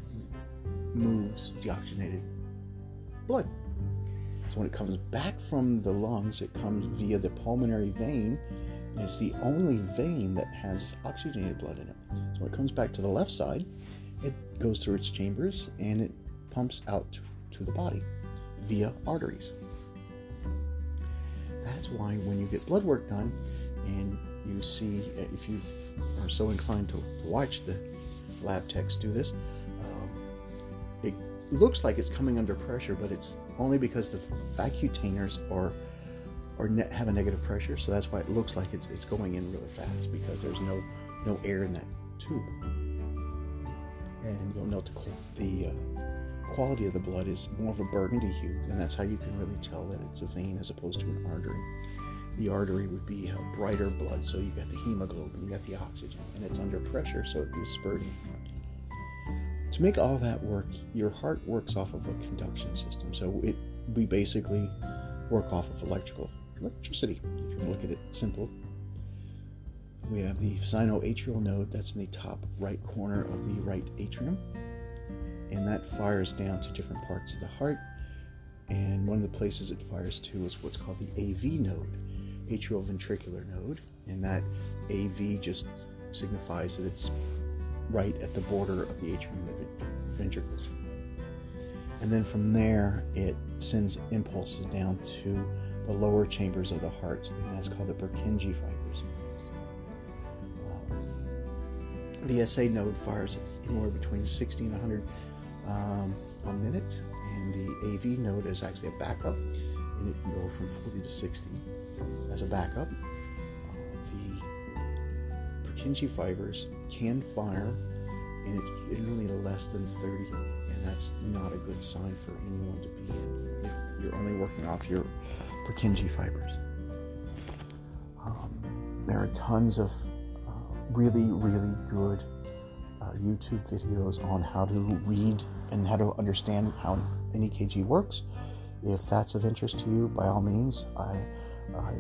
moves 0.94 1.52
deoxygenated 1.62 2.22
blood 3.26 3.48
so 4.50 4.58
when 4.58 4.66
it 4.66 4.72
comes 4.72 4.96
back 4.96 5.38
from 5.40 5.82
the 5.82 5.92
lungs, 5.92 6.40
it 6.40 6.52
comes 6.54 6.87
via 6.98 7.18
the 7.18 7.30
pulmonary 7.30 7.90
vein. 7.90 8.38
And 8.96 9.00
it's 9.00 9.18
the 9.18 9.32
only 9.42 9.76
vein 9.96 10.34
that 10.34 10.48
has 10.48 10.96
oxygenated 11.04 11.58
blood 11.58 11.78
in 11.78 11.88
it. 11.88 11.96
So 12.34 12.40
when 12.40 12.52
it 12.52 12.56
comes 12.56 12.72
back 12.72 12.92
to 12.94 13.02
the 13.02 13.08
left 13.08 13.30
side, 13.30 13.64
it 14.24 14.32
goes 14.58 14.82
through 14.82 14.96
its 14.96 15.11
chambers 15.11 15.68
and 15.78 16.00
it 16.00 16.11
pumps 16.50 16.82
out 16.88 17.06
to, 17.12 17.20
the 17.64 17.72
body 17.72 18.00
via 18.68 18.92
arteries. 19.04 19.50
That's 21.64 21.90
why 21.90 22.14
when 22.18 22.38
you 22.40 22.46
get 22.46 22.64
blood 22.66 22.84
work 22.84 23.08
done 23.08 23.32
and 23.84 24.16
you 24.46 24.62
see, 24.62 24.98
if 25.34 25.48
you 25.48 25.61
are 26.22 26.28
so 26.28 26.50
inclined 26.50 26.88
to 26.90 27.02
watch 27.24 27.66
the 27.66 27.76
lab 28.44 28.68
techs 28.68 28.94
do 28.94 29.11
this, 29.11 29.32
um, 29.90 30.08
it 31.02 31.14
looks 31.50 31.82
like 31.82 31.98
it's 31.98 32.08
coming 32.08 32.38
under 32.38 32.54
pressure, 32.54 32.94
but 32.94 33.11
it's 33.11 33.34
only 33.59 33.79
because 33.79 34.09
the 34.09 34.21
vacutainers 34.57 35.38
are 35.51 35.73
or 36.59 36.68
ne- 36.68 36.88
have 36.88 37.09
a 37.09 37.12
negative 37.12 37.42
pressure. 37.44 37.77
So 37.77 37.92
that's 37.92 38.11
why 38.11 38.21
it 38.21 38.29
looks 38.29 38.57
like 38.57 38.66
it's, 38.73 38.87
it's 38.87 39.05
going 39.05 39.35
in 39.35 39.51
really 39.53 39.68
fast 39.68 40.11
because 40.11 40.42
there's 40.42 40.61
no 40.61 40.83
no 41.27 41.38
air 41.44 41.64
in 41.64 41.73
that 41.73 41.85
tube. 42.18 42.42
And 44.25 44.53
you'll 44.55 44.66
note 44.66 44.90
the, 45.37 45.42
the 45.42 45.68
uh, 45.68 46.55
quality 46.55 46.87
of 46.87 46.92
the 46.92 46.99
blood 46.99 47.29
is 47.29 47.49
more 47.59 47.73
of 47.73 47.81
a 47.81 47.85
burgundy 47.85 48.33
hue, 48.40 48.59
and 48.68 48.81
that's 48.81 48.94
how 48.94 49.05
you 49.05 49.16
can 49.16 49.38
really 49.38 49.57
tell 49.62 49.85
that 49.85 50.01
it's 50.11 50.23
a 50.23 50.27
vein 50.27 50.59
as 50.61 50.71
opposed 50.71 51.01
to 51.01 51.07
an 51.07 51.27
artery. 51.31 51.59
the 52.38 52.49
artery 52.49 52.87
would 52.87 53.07
be 53.07 53.29
a 53.29 53.57
brighter 53.57 53.90
blood, 53.90 54.27
so 54.27 54.38
you 54.38 54.51
got 54.51 54.68
the 54.71 54.77
hemoglobin, 54.79 55.42
you 55.44 55.51
got 55.51 55.64
the 55.66 55.77
oxygen, 55.77 56.21
and 56.35 56.44
it's 56.44 56.59
under 56.59 56.79
pressure, 56.81 57.25
so 57.25 57.40
it 57.40 57.49
was 57.57 57.68
spurting. 57.71 58.14
To 59.78 59.84
make 59.84 59.96
all 59.96 60.18
that 60.18 60.42
work, 60.42 60.66
your 60.92 61.08
heart 61.08 61.40
works 61.46 61.76
off 61.76 61.94
of 61.94 62.04
a 62.08 62.12
conduction 62.14 62.74
system. 62.74 63.14
So 63.14 63.40
it 63.44 63.54
we 63.94 64.06
basically 64.06 64.68
work 65.30 65.52
off 65.52 65.70
of 65.70 65.80
electrical 65.84 66.28
electricity. 66.60 67.20
If 67.52 67.62
you 67.62 67.68
look 67.68 67.84
at 67.84 67.90
it 67.90 67.98
simple. 68.10 68.50
We 70.10 70.20
have 70.22 70.40
the 70.40 70.56
sinoatrial 70.56 71.40
node 71.40 71.70
that's 71.70 71.92
in 71.92 72.00
the 72.00 72.06
top 72.06 72.40
right 72.58 72.82
corner 72.88 73.22
of 73.22 73.46
the 73.46 73.60
right 73.60 73.86
atrium. 73.98 74.36
And 75.52 75.64
that 75.68 75.86
fires 75.86 76.32
down 76.32 76.60
to 76.62 76.70
different 76.70 77.06
parts 77.06 77.32
of 77.34 77.38
the 77.38 77.46
heart. 77.46 77.78
And 78.68 79.06
one 79.06 79.18
of 79.18 79.30
the 79.30 79.38
places 79.38 79.70
it 79.70 79.80
fires 79.80 80.18
to 80.18 80.44
is 80.44 80.60
what's 80.60 80.76
called 80.76 80.98
the 80.98 81.22
AV 81.22 81.60
node, 81.60 81.98
atrioventricular 82.50 83.46
node. 83.46 83.80
And 84.08 84.24
that 84.24 84.42
AV 84.90 85.40
just 85.40 85.66
signifies 86.10 86.78
that 86.78 86.86
it's 86.86 87.12
right 87.90 88.16
at 88.22 88.35
the 88.35 88.40
border 88.42 88.83
of 88.83 89.01
the 89.01 89.14
atrium 89.14 89.48
of 89.48 89.59
the 89.59 89.85
ventricles. 90.22 90.68
And 92.01 92.12
then 92.12 92.24
from 92.24 92.53
there, 92.53 93.03
it 93.14 93.37
sends 93.59 93.98
impulses 94.11 94.66
down 94.66 94.98
to 95.22 95.44
the 95.87 95.92
lower 95.92 96.27
chambers 96.27 96.70
of 96.70 96.81
the 96.81 96.90
heart, 96.90 97.29
and 97.29 97.57
that's 97.57 97.68
called 97.68 97.88
the 97.88 97.94
Purkinje 97.94 98.55
fibers. 98.55 99.03
Um, 100.90 101.09
the 102.24 102.46
SA 102.46 102.62
node 102.62 102.96
fires 102.96 103.37
anywhere 103.68 103.90
between 103.90 104.27
60 104.27 104.64
and 104.64 104.72
100 104.72 105.03
um, 105.66 106.14
a 106.46 106.53
minute, 106.53 107.01
and 107.35 107.55
the 107.55 107.94
AV 107.94 108.18
node 108.18 108.46
is 108.46 108.62
actually 108.62 108.88
a 108.88 108.98
backup, 108.98 109.35
and 109.35 110.14
it 110.14 110.22
can 110.22 110.35
go 110.35 110.48
from 110.48 110.68
40 110.85 111.01
to 111.01 111.09
60 111.09 111.48
as 112.31 112.42
a 112.42 112.46
backup. 112.46 112.88
Uh, 115.80 116.06
fibers 116.16 116.66
can 116.90 117.22
fire 117.22 117.74
and 118.48 118.58
it's 118.58 118.96
generally 118.96 119.28
less 119.28 119.66
than 119.66 119.86
30, 119.86 120.06
and 120.06 120.84
that's 120.84 121.10
not 121.32 121.52
a 121.52 121.58
good 121.58 121.82
sign 121.84 122.16
for 122.24 122.32
anyone 122.46 122.80
to 122.80 122.88
be 122.88 123.12
in 123.12 123.64
if 123.64 124.02
you're 124.02 124.14
only 124.14 124.38
working 124.38 124.66
off 124.66 124.88
your 124.88 125.04
Purkinje 125.66 126.10
fibers. 126.10 126.50
Um, 128.24 129.04
there 129.06 129.18
are 129.18 129.28
tons 129.28 129.78
of 129.78 129.92
uh, 130.46 130.52
really, 130.90 131.30
really 131.30 131.74
good 131.90 132.22
uh, 133.02 133.10
YouTube 133.12 133.68
videos 133.70 134.24
on 134.24 134.42
how 134.42 134.64
to 134.64 134.72
read 135.06 135.42
and 135.70 135.86
how 135.86 135.96
to 135.96 136.14
understand 136.18 136.72
how 136.80 136.94
an 137.34 137.48
EKG 137.48 137.84
works. 137.84 138.22
If 138.82 139.08
that's 139.10 139.34
of 139.34 139.44
interest 139.44 139.80
to 139.80 139.90
you, 139.90 140.08
by 140.08 140.26
all 140.26 140.40
means, 140.40 140.86
I, 140.96 141.26
I 141.76 141.94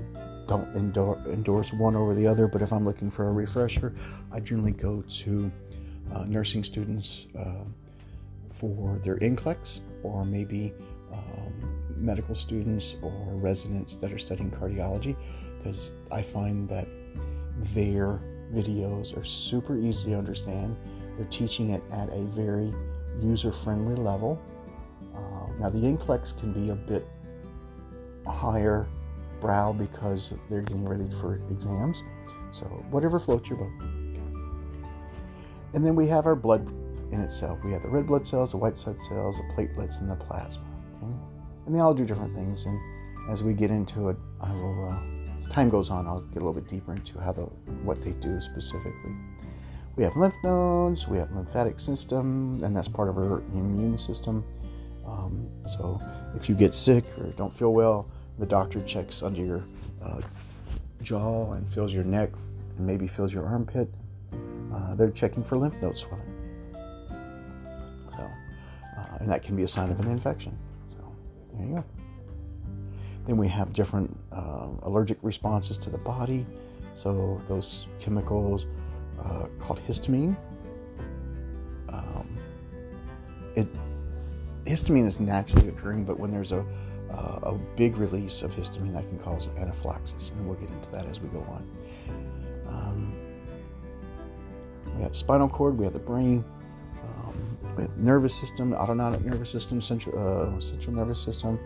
don't 0.48 0.74
endorse, 0.74 1.24
endorse 1.26 1.72
one 1.72 1.94
over 1.94 2.14
the 2.14 2.26
other, 2.26 2.48
but 2.48 2.62
if 2.62 2.72
I'm 2.72 2.84
looking 2.84 3.10
for 3.10 3.28
a 3.28 3.32
refresher, 3.32 3.94
I 4.32 4.40
generally 4.40 4.72
go 4.72 5.02
to 5.02 5.52
uh, 6.12 6.24
nursing 6.24 6.64
students 6.64 7.26
uh, 7.38 7.64
for 8.50 8.98
their 9.04 9.16
NCLEX 9.18 9.80
or 10.02 10.24
maybe 10.24 10.72
um, 11.12 11.52
medical 11.96 12.34
students 12.34 12.96
or 13.02 13.12
residents 13.34 13.94
that 13.96 14.12
are 14.12 14.18
studying 14.18 14.50
cardiology 14.50 15.16
because 15.58 15.92
I 16.10 16.22
find 16.22 16.68
that 16.68 16.88
their 17.74 18.20
videos 18.52 19.16
are 19.16 19.24
super 19.24 19.78
easy 19.78 20.10
to 20.10 20.16
understand. 20.16 20.76
They're 21.16 21.26
teaching 21.26 21.70
it 21.70 21.82
at 21.92 22.08
a 22.10 22.24
very 22.24 22.72
user 23.20 23.52
friendly 23.52 23.96
level. 23.96 24.40
Uh, 25.14 25.52
now, 25.58 25.68
the 25.68 25.78
NCLEX 25.78 26.38
can 26.38 26.52
be 26.52 26.70
a 26.70 26.76
bit 26.76 27.06
higher 28.26 28.86
brow 29.40 29.72
because 29.72 30.34
they're 30.48 30.62
getting 30.62 30.88
ready 30.88 31.08
for 31.20 31.36
exams. 31.50 32.02
So, 32.52 32.66
whatever 32.90 33.18
floats 33.18 33.48
your 33.48 33.58
boat. 33.58 33.72
And 35.74 35.84
then 35.84 35.94
we 35.94 36.06
have 36.06 36.26
our 36.26 36.36
blood 36.36 36.66
in 37.12 37.20
itself. 37.20 37.58
We 37.64 37.72
have 37.72 37.82
the 37.82 37.88
red 37.88 38.06
blood 38.06 38.26
cells, 38.26 38.52
the 38.52 38.56
white 38.56 38.80
blood 38.82 39.00
cells, 39.00 39.38
the 39.38 39.54
platelets, 39.54 40.00
and 40.00 40.10
the 40.10 40.16
plasma. 40.16 40.64
Okay? 41.02 41.12
And 41.66 41.74
they 41.74 41.80
all 41.80 41.94
do 41.94 42.04
different 42.04 42.34
things. 42.34 42.64
And 42.64 42.80
as 43.30 43.42
we 43.42 43.52
get 43.52 43.70
into 43.70 44.08
it, 44.08 44.16
I 44.40 44.52
will, 44.52 44.88
uh, 44.88 45.38
as 45.38 45.46
time 45.46 45.68
goes 45.68 45.90
on, 45.90 46.06
I'll 46.06 46.20
get 46.20 46.42
a 46.42 46.46
little 46.46 46.54
bit 46.54 46.68
deeper 46.68 46.92
into 46.92 47.18
how 47.20 47.32
the 47.32 47.42
what 47.84 48.02
they 48.02 48.12
do 48.12 48.40
specifically. 48.40 49.14
We 49.96 50.04
have 50.04 50.16
lymph 50.16 50.34
nodes, 50.44 51.08
we 51.08 51.18
have 51.18 51.30
lymphatic 51.32 51.80
system, 51.80 52.62
and 52.62 52.74
that's 52.74 52.88
part 52.88 53.08
of 53.08 53.18
our 53.18 53.40
immune 53.52 53.98
system. 53.98 54.44
Um, 55.06 55.48
so 55.66 56.00
if 56.36 56.48
you 56.48 56.54
get 56.54 56.74
sick 56.74 57.04
or 57.18 57.32
don't 57.36 57.52
feel 57.52 57.72
well, 57.72 58.08
the 58.38 58.46
doctor 58.46 58.82
checks 58.82 59.22
under 59.22 59.44
your 59.44 59.64
uh, 60.02 60.20
jaw 61.02 61.52
and 61.52 61.68
feels 61.68 61.92
your 61.92 62.04
neck 62.04 62.30
and 62.76 62.86
maybe 62.86 63.06
feels 63.06 63.32
your 63.32 63.46
armpit 63.46 63.88
uh, 64.72 64.94
they're 64.94 65.10
checking 65.10 65.42
for 65.42 65.56
lymph 65.56 65.74
node 65.80 65.96
swelling. 65.96 66.24
So, 68.16 68.22
uh, 68.22 69.18
and 69.20 69.30
that 69.30 69.42
can 69.42 69.56
be 69.56 69.62
a 69.62 69.68
sign 69.68 69.90
of 69.90 70.00
an 70.00 70.10
infection. 70.10 70.56
So, 70.90 71.12
there 71.54 71.66
you 71.66 71.74
go. 71.76 71.84
Then 73.26 73.36
we 73.36 73.48
have 73.48 73.72
different 73.72 74.14
uh, 74.32 74.68
allergic 74.82 75.18
responses 75.22 75.78
to 75.78 75.90
the 75.90 75.98
body. 75.98 76.46
So, 76.94 77.40
those 77.48 77.86
chemicals 77.98 78.66
uh, 79.24 79.46
called 79.58 79.80
histamine. 79.86 80.36
Um, 81.88 82.38
it 83.54 83.66
histamine 84.64 85.06
is 85.06 85.18
naturally 85.18 85.68
occurring, 85.68 86.04
but 86.04 86.18
when 86.18 86.30
there's 86.30 86.52
a 86.52 86.64
uh, 87.10 87.40
a 87.42 87.54
big 87.76 87.96
release 87.96 88.42
of 88.42 88.54
histamine 88.54 88.92
that 88.92 89.08
can 89.08 89.18
cause 89.18 89.48
anaphylaxis, 89.58 90.30
and 90.30 90.46
we'll 90.46 90.56
get 90.56 90.70
into 90.70 90.90
that 90.90 91.06
as 91.06 91.20
we 91.20 91.28
go 91.28 91.40
on. 91.40 91.68
Um, 92.66 93.14
we 94.96 95.02
have 95.02 95.16
spinal 95.16 95.48
cord, 95.48 95.78
we 95.78 95.84
have 95.84 95.94
the 95.94 95.98
brain, 95.98 96.44
um, 97.02 97.58
we 97.76 97.82
have 97.82 97.96
nervous 97.96 98.34
system, 98.34 98.72
autonomic 98.74 99.24
nervous 99.24 99.50
system, 99.50 99.80
central, 99.80 100.18
uh, 100.18 100.60
central 100.60 100.94
nervous 100.94 101.22
system. 101.22 101.58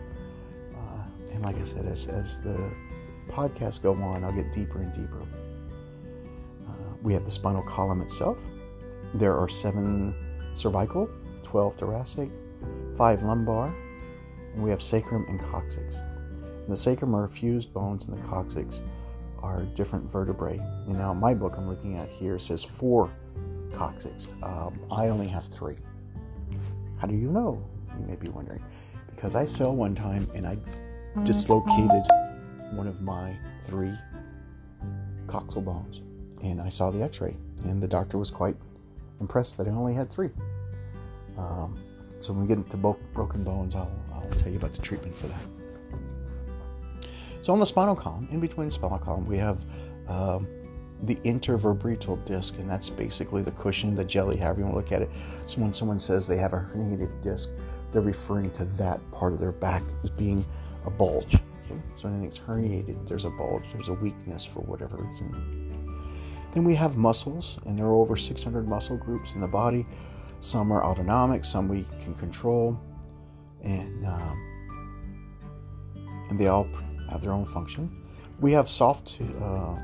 Uh, 0.73 1.33
and 1.33 1.43
like 1.43 1.59
I 1.59 1.65
said, 1.65 1.85
as, 1.85 2.07
as 2.07 2.39
the 2.41 2.71
podcasts 3.29 3.81
go 3.81 3.93
on, 3.93 4.23
I'll 4.23 4.31
get 4.31 4.53
deeper 4.53 4.79
and 4.79 4.93
deeper. 4.93 5.21
Uh, 6.67 6.95
we 7.01 7.13
have 7.13 7.25
the 7.25 7.31
spinal 7.31 7.63
column 7.63 8.01
itself. 8.01 8.37
There 9.15 9.37
are 9.37 9.49
seven 9.49 10.15
cervical, 10.53 11.09
12 11.43 11.75
thoracic, 11.77 12.29
five 12.97 13.23
lumbar, 13.23 13.73
and 14.53 14.63
we 14.63 14.69
have 14.69 14.81
sacrum 14.81 15.25
and 15.27 15.39
coccyx. 15.39 15.95
And 15.95 16.71
the 16.71 16.77
sacrum 16.77 17.15
are 17.15 17.27
fused 17.27 17.73
bones, 17.73 18.05
and 18.05 18.17
the 18.17 18.27
coccyx 18.27 18.81
are 19.39 19.63
different 19.75 20.11
vertebrae. 20.11 20.59
You 20.87 20.93
know, 20.93 21.13
my 21.13 21.33
book 21.33 21.53
I'm 21.57 21.67
looking 21.67 21.97
at 21.97 22.07
here 22.07 22.39
says 22.39 22.63
four 22.63 23.11
coccyx. 23.73 24.27
Um, 24.41 24.79
I 24.91 25.09
only 25.09 25.27
have 25.27 25.45
three. 25.45 25.77
How 26.97 27.07
do 27.07 27.15
you 27.15 27.29
know? 27.29 27.63
You 27.99 28.05
may 28.05 28.15
be 28.15 28.29
wondering. 28.29 28.63
Because 29.13 29.35
I 29.35 29.45
fell 29.45 29.75
one 29.75 29.95
time 29.95 30.27
and 30.35 30.47
I 30.47 30.57
dislocated 31.23 32.03
one 32.73 32.87
of 32.87 33.01
my 33.01 33.35
three 33.65 33.93
coxal 35.27 35.63
bones. 35.63 36.01
And 36.41 36.61
I 36.61 36.69
saw 36.69 36.91
the 36.91 37.01
x 37.01 37.21
ray, 37.21 37.35
and 37.63 37.81
the 37.81 37.87
doctor 37.87 38.17
was 38.17 38.29
quite 38.29 38.55
impressed 39.19 39.57
that 39.57 39.67
I 39.67 39.69
only 39.71 39.93
had 39.93 40.11
three. 40.11 40.29
Um, 41.37 41.77
so 42.19 42.33
when 42.33 42.43
we 42.43 42.47
get 42.47 42.57
into 42.57 42.77
both 42.77 42.97
broken 43.13 43.43
bones, 43.43 43.75
I'll, 43.75 43.91
I'll 44.23 44.39
tell 44.39 44.51
you 44.51 44.57
about 44.57 44.73
the 44.73 44.81
treatment 44.81 45.15
for 45.15 45.27
that. 45.27 45.43
So 47.41 47.51
on 47.51 47.59
the 47.59 47.65
spinal 47.65 47.95
column, 47.95 48.27
in 48.31 48.39
between 48.39 48.67
the 48.67 48.73
spinal 48.73 48.99
column, 48.99 49.25
we 49.25 49.37
have 49.37 49.59
um, 50.07 50.47
the 51.03 51.15
intervertebral 51.17 52.25
disc, 52.25 52.57
and 52.57 52.69
that's 52.69 52.89
basically 52.89 53.41
the 53.41 53.51
cushion, 53.51 53.95
the 53.95 54.05
jelly, 54.05 54.37
however 54.37 54.61
you 54.61 54.65
want 54.65 54.75
to 54.75 54.81
look 54.81 54.91
at 54.93 55.01
it. 55.01 55.09
So 55.45 55.59
when 55.61 55.73
someone 55.73 55.99
says 55.99 56.25
they 56.25 56.37
have 56.37 56.53
a 56.53 56.59
herniated 56.73 57.21
disc, 57.21 57.49
they're 57.91 58.01
referring 58.01 58.49
to 58.51 58.65
that 58.65 58.99
part 59.11 59.33
of 59.33 59.39
their 59.39 59.51
back 59.51 59.83
as 60.03 60.09
being 60.09 60.45
a 60.85 60.89
bulge. 60.89 61.35
Okay? 61.35 61.81
So 61.97 62.07
anything's 62.07 62.39
herniated, 62.39 63.07
there's 63.07 63.25
a 63.25 63.29
bulge, 63.29 63.63
there's 63.73 63.89
a 63.89 63.93
weakness 63.93 64.45
for 64.45 64.61
whatever 64.61 64.97
reason. 64.97 65.99
Then 66.53 66.63
we 66.63 66.75
have 66.75 66.95
muscles, 66.95 67.59
and 67.65 67.77
there 67.77 67.87
are 67.87 67.95
over 67.95 68.15
600 68.15 68.67
muscle 68.67 68.95
groups 68.95 69.33
in 69.33 69.41
the 69.41 69.47
body. 69.47 69.85
Some 70.39 70.71
are 70.71 70.83
autonomic, 70.83 71.43
some 71.43 71.67
we 71.67 71.85
can 72.01 72.15
control, 72.15 72.79
and 73.63 74.05
um, 74.05 74.53
and 76.29 76.39
they 76.39 76.47
all 76.47 76.67
have 77.09 77.21
their 77.21 77.31
own 77.31 77.45
function. 77.45 78.03
We 78.39 78.51
have 78.53 78.69
soft 78.69 79.19
uh, 79.41 79.75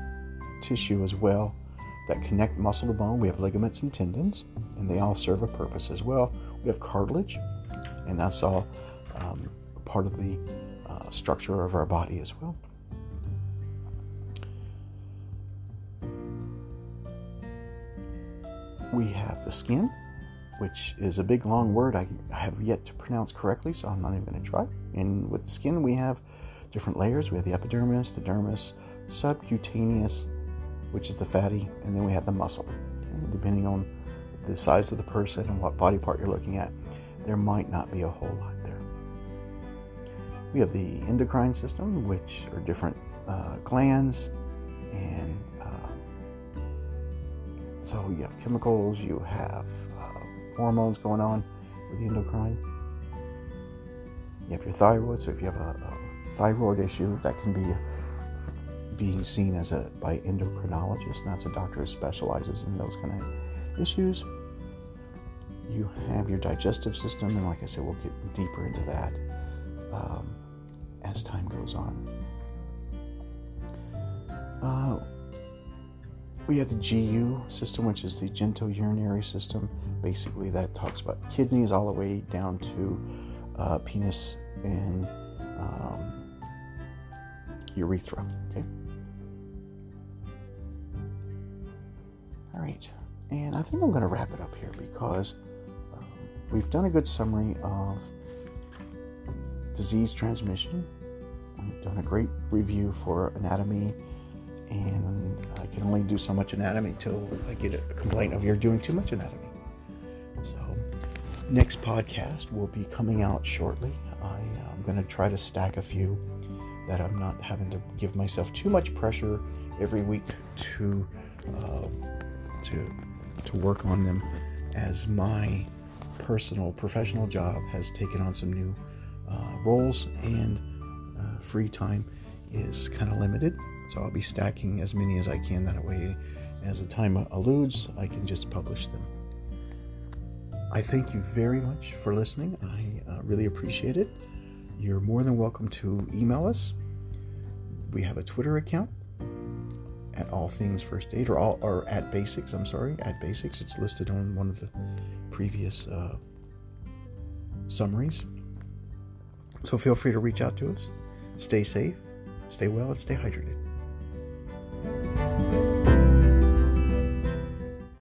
tissue 0.62 1.02
as 1.04 1.14
well 1.14 1.54
that 2.08 2.22
connect 2.22 2.58
muscle 2.58 2.88
to 2.88 2.94
bone. 2.94 3.20
We 3.20 3.28
have 3.28 3.38
ligaments 3.38 3.82
and 3.82 3.92
tendons, 3.92 4.44
and 4.76 4.90
they 4.90 4.98
all 4.98 5.14
serve 5.14 5.42
a 5.42 5.46
purpose 5.46 5.90
as 5.90 6.02
well. 6.02 6.32
We 6.62 6.68
have 6.68 6.80
cartilage, 6.80 7.38
and 8.06 8.18
that's 8.18 8.42
all 8.42 8.66
um, 9.14 9.48
part 9.84 10.06
of 10.06 10.16
the 10.16 10.36
uh, 10.88 11.08
structure 11.10 11.62
of 11.62 11.74
our 11.74 11.86
body 11.86 12.18
as 12.20 12.32
well. 12.40 12.56
We 18.92 19.06
have 19.12 19.44
the 19.44 19.52
skin, 19.52 19.88
which 20.60 20.94
is 20.98 21.18
a 21.18 21.24
big 21.24 21.46
long 21.46 21.72
word 21.72 21.96
I 21.96 22.06
have 22.30 22.60
yet 22.60 22.84
to 22.84 22.92
pronounce 22.94 23.32
correctly, 23.32 23.72
so 23.72 23.88
I'm 23.88 24.02
not 24.02 24.12
even 24.12 24.26
going 24.26 24.42
to 24.42 24.48
try. 24.48 24.66
And 24.94 25.30
with 25.30 25.44
the 25.44 25.50
skin, 25.50 25.82
we 25.82 25.94
have 25.94 26.20
different 26.70 26.98
layers. 26.98 27.30
We 27.30 27.38
have 27.38 27.46
the 27.46 27.54
epidermis, 27.54 28.10
the 28.10 28.20
dermis, 28.20 28.74
subcutaneous, 29.08 30.26
which 30.92 31.08
is 31.08 31.16
the 31.16 31.24
fatty, 31.24 31.66
and 31.84 31.96
then 31.96 32.04
we 32.04 32.12
have 32.12 32.26
the 32.26 32.32
muscle. 32.32 32.66
And 32.68 33.32
depending 33.32 33.66
on 33.66 33.90
the 34.46 34.54
size 34.54 34.92
of 34.92 34.98
the 34.98 35.04
person 35.04 35.48
and 35.48 35.60
what 35.62 35.78
body 35.78 35.96
part 35.96 36.18
you're 36.18 36.28
looking 36.28 36.58
at, 36.58 36.70
there 37.24 37.38
might 37.38 37.70
not 37.70 37.90
be 37.90 38.02
a 38.02 38.08
whole 38.08 38.36
lot 38.40 38.52
there. 38.62 38.78
We 40.52 40.60
have 40.60 40.72
the 40.72 41.00
endocrine 41.08 41.54
system, 41.54 42.06
which 42.06 42.42
are 42.52 42.60
different 42.60 42.98
uh, 43.26 43.56
glands, 43.64 44.28
and 44.92 45.42
uh, 45.62 45.88
so 47.80 48.14
you 48.14 48.22
have 48.24 48.38
chemicals, 48.40 48.98
you 48.98 49.20
have 49.20 49.66
hormones 50.56 50.98
going 50.98 51.20
on 51.20 51.44
with 51.90 52.00
the 52.00 52.06
endocrine. 52.06 52.58
You 54.48 54.56
have 54.56 54.64
your 54.64 54.72
thyroid, 54.72 55.22
so 55.22 55.30
if 55.30 55.40
you 55.40 55.46
have 55.46 55.56
a, 55.56 55.70
a 55.70 56.36
thyroid 56.36 56.80
issue, 56.80 57.18
that 57.22 57.40
can 57.42 57.52
be 57.52 57.74
being 58.96 59.24
seen 59.24 59.54
as 59.54 59.72
a 59.72 59.90
by 60.00 60.18
endocrinologist. 60.18 61.18
And 61.18 61.28
that's 61.28 61.46
a 61.46 61.52
doctor 61.52 61.80
who 61.80 61.86
specializes 61.86 62.64
in 62.64 62.76
those 62.76 62.96
kind 62.96 63.22
of 63.22 63.80
issues. 63.80 64.24
You 65.70 65.88
have 66.08 66.28
your 66.28 66.38
digestive 66.38 66.96
system, 66.96 67.28
and 67.28 67.46
like 67.46 67.62
I 67.62 67.66
said, 67.66 67.84
we'll 67.84 67.94
get 67.94 68.12
deeper 68.34 68.66
into 68.66 68.80
that 68.86 69.12
um, 69.92 70.34
as 71.04 71.22
time 71.22 71.46
goes 71.46 71.74
on. 71.74 72.08
Uh, 74.60 75.04
we 76.46 76.58
have 76.58 76.68
the 76.68 76.74
GU 76.74 77.40
system, 77.48 77.86
which 77.86 78.04
is 78.04 78.20
the 78.20 78.28
genitourinary 78.28 79.24
system. 79.24 79.68
Basically, 80.02 80.50
that 80.50 80.74
talks 80.74 81.00
about 81.00 81.18
kidneys 81.30 81.72
all 81.72 81.86
the 81.86 81.92
way 81.92 82.20
down 82.30 82.58
to 82.58 83.00
uh, 83.56 83.78
penis 83.78 84.36
and 84.64 85.04
um, 85.58 86.40
urethra. 87.76 88.24
Okay. 88.50 88.64
All 92.54 92.60
right, 92.60 92.88
and 93.30 93.54
I 93.54 93.62
think 93.62 93.82
I'm 93.82 93.90
going 93.90 94.02
to 94.02 94.08
wrap 94.08 94.32
it 94.32 94.40
up 94.40 94.54
here 94.56 94.72
because 94.76 95.34
um, 95.92 96.04
we've 96.50 96.68
done 96.70 96.86
a 96.86 96.90
good 96.90 97.06
summary 97.06 97.56
of 97.62 97.98
disease 99.76 100.12
transmission. 100.12 100.84
We've 101.58 101.82
done 101.82 101.98
a 101.98 102.02
great 102.02 102.28
review 102.50 102.92
for 103.04 103.32
anatomy, 103.36 103.94
and 104.70 105.36
I 105.58 105.66
can 105.66 105.82
only 105.84 106.02
do 106.02 106.18
so 106.18 106.32
much 106.32 106.52
anatomy 106.54 106.94
till 106.98 107.28
I 107.48 107.54
get 107.54 107.74
a 107.74 107.78
complaint 107.94 108.34
of 108.34 108.42
you're 108.42 108.56
doing 108.56 108.80
too 108.80 108.94
much 108.94 109.12
anatomy. 109.12 109.49
Next 111.50 111.82
podcast 111.82 112.52
will 112.52 112.68
be 112.68 112.84
coming 112.84 113.22
out 113.22 113.44
shortly. 113.44 113.92
I, 114.22 114.38
am 114.38 114.82
going 114.86 114.96
to 114.96 115.08
try 115.08 115.28
to 115.28 115.36
stack 115.36 115.76
a 115.76 115.82
few 115.82 116.16
that 116.88 117.00
I'm 117.00 117.18
not 117.18 117.40
having 117.42 117.68
to 117.70 117.82
give 117.98 118.14
myself 118.14 118.52
too 118.52 118.70
much 118.70 118.94
pressure 118.94 119.40
every 119.80 120.02
week 120.02 120.22
to. 120.76 121.06
Uh, 121.56 121.88
to 122.62 122.90
to 123.44 123.56
work 123.58 123.86
on 123.86 124.04
them 124.04 124.22
as 124.74 125.06
my 125.06 125.64
personal 126.18 126.72
professional 126.72 127.26
job 127.26 127.62
has 127.70 127.90
taken 127.92 128.20
on 128.20 128.34
some 128.34 128.52
new 128.52 128.74
uh, 129.28 129.56
roles 129.64 130.06
and 130.22 130.60
uh, 131.18 131.40
free 131.40 131.68
time 131.68 132.04
is 132.52 132.88
kind 132.88 133.10
of 133.10 133.18
limited 133.18 133.56
so 133.90 134.02
i'll 134.02 134.10
be 134.10 134.20
stacking 134.20 134.80
as 134.80 134.94
many 134.94 135.18
as 135.18 135.28
i 135.28 135.38
can 135.38 135.64
that 135.64 135.82
way 135.82 136.14
as 136.64 136.82
the 136.82 136.86
time 136.86 137.16
alludes 137.30 137.88
i 137.98 138.06
can 138.06 138.26
just 138.26 138.50
publish 138.50 138.86
them 138.88 139.02
i 140.72 140.80
thank 140.80 141.12
you 141.14 141.20
very 141.20 141.60
much 141.60 141.94
for 141.94 142.14
listening. 142.14 142.56
I 142.62 143.10
uh, 143.10 143.22
really 143.22 143.46
appreciate 143.46 143.96
it. 143.96 144.08
You're 144.78 145.00
more 145.00 145.22
than 145.22 145.36
welcome 145.36 145.68
to 145.68 146.06
email 146.12 146.46
us. 146.46 146.74
We 147.92 148.02
have 148.02 148.18
a 148.18 148.22
twitter 148.22 148.56
account 148.56 148.90
at 150.14 150.28
all 150.30 150.48
things 150.48 150.82
first 150.82 151.08
aid 151.12 151.28
or 151.28 151.38
all 151.38 151.58
or 151.62 151.88
at 151.88 152.10
basics 152.10 152.52
i'm 152.52 152.66
sorry 152.66 152.96
at 153.00 153.20
basics. 153.20 153.60
It's 153.60 153.78
listed 153.78 154.10
on 154.10 154.34
one 154.34 154.48
of 154.48 154.60
the 154.60 154.68
previous 155.30 155.86
uh, 155.88 156.16
summaries. 157.68 158.24
So 159.62 159.76
feel 159.76 159.94
free 159.94 160.12
to 160.12 160.18
reach 160.18 160.40
out 160.40 160.56
to 160.58 160.70
us. 160.70 160.88
Stay 161.36 161.64
safe 161.64 161.94
stay 162.50 162.68
well 162.68 162.90
and 162.90 162.98
stay 162.98 163.14
hydrated 163.14 163.56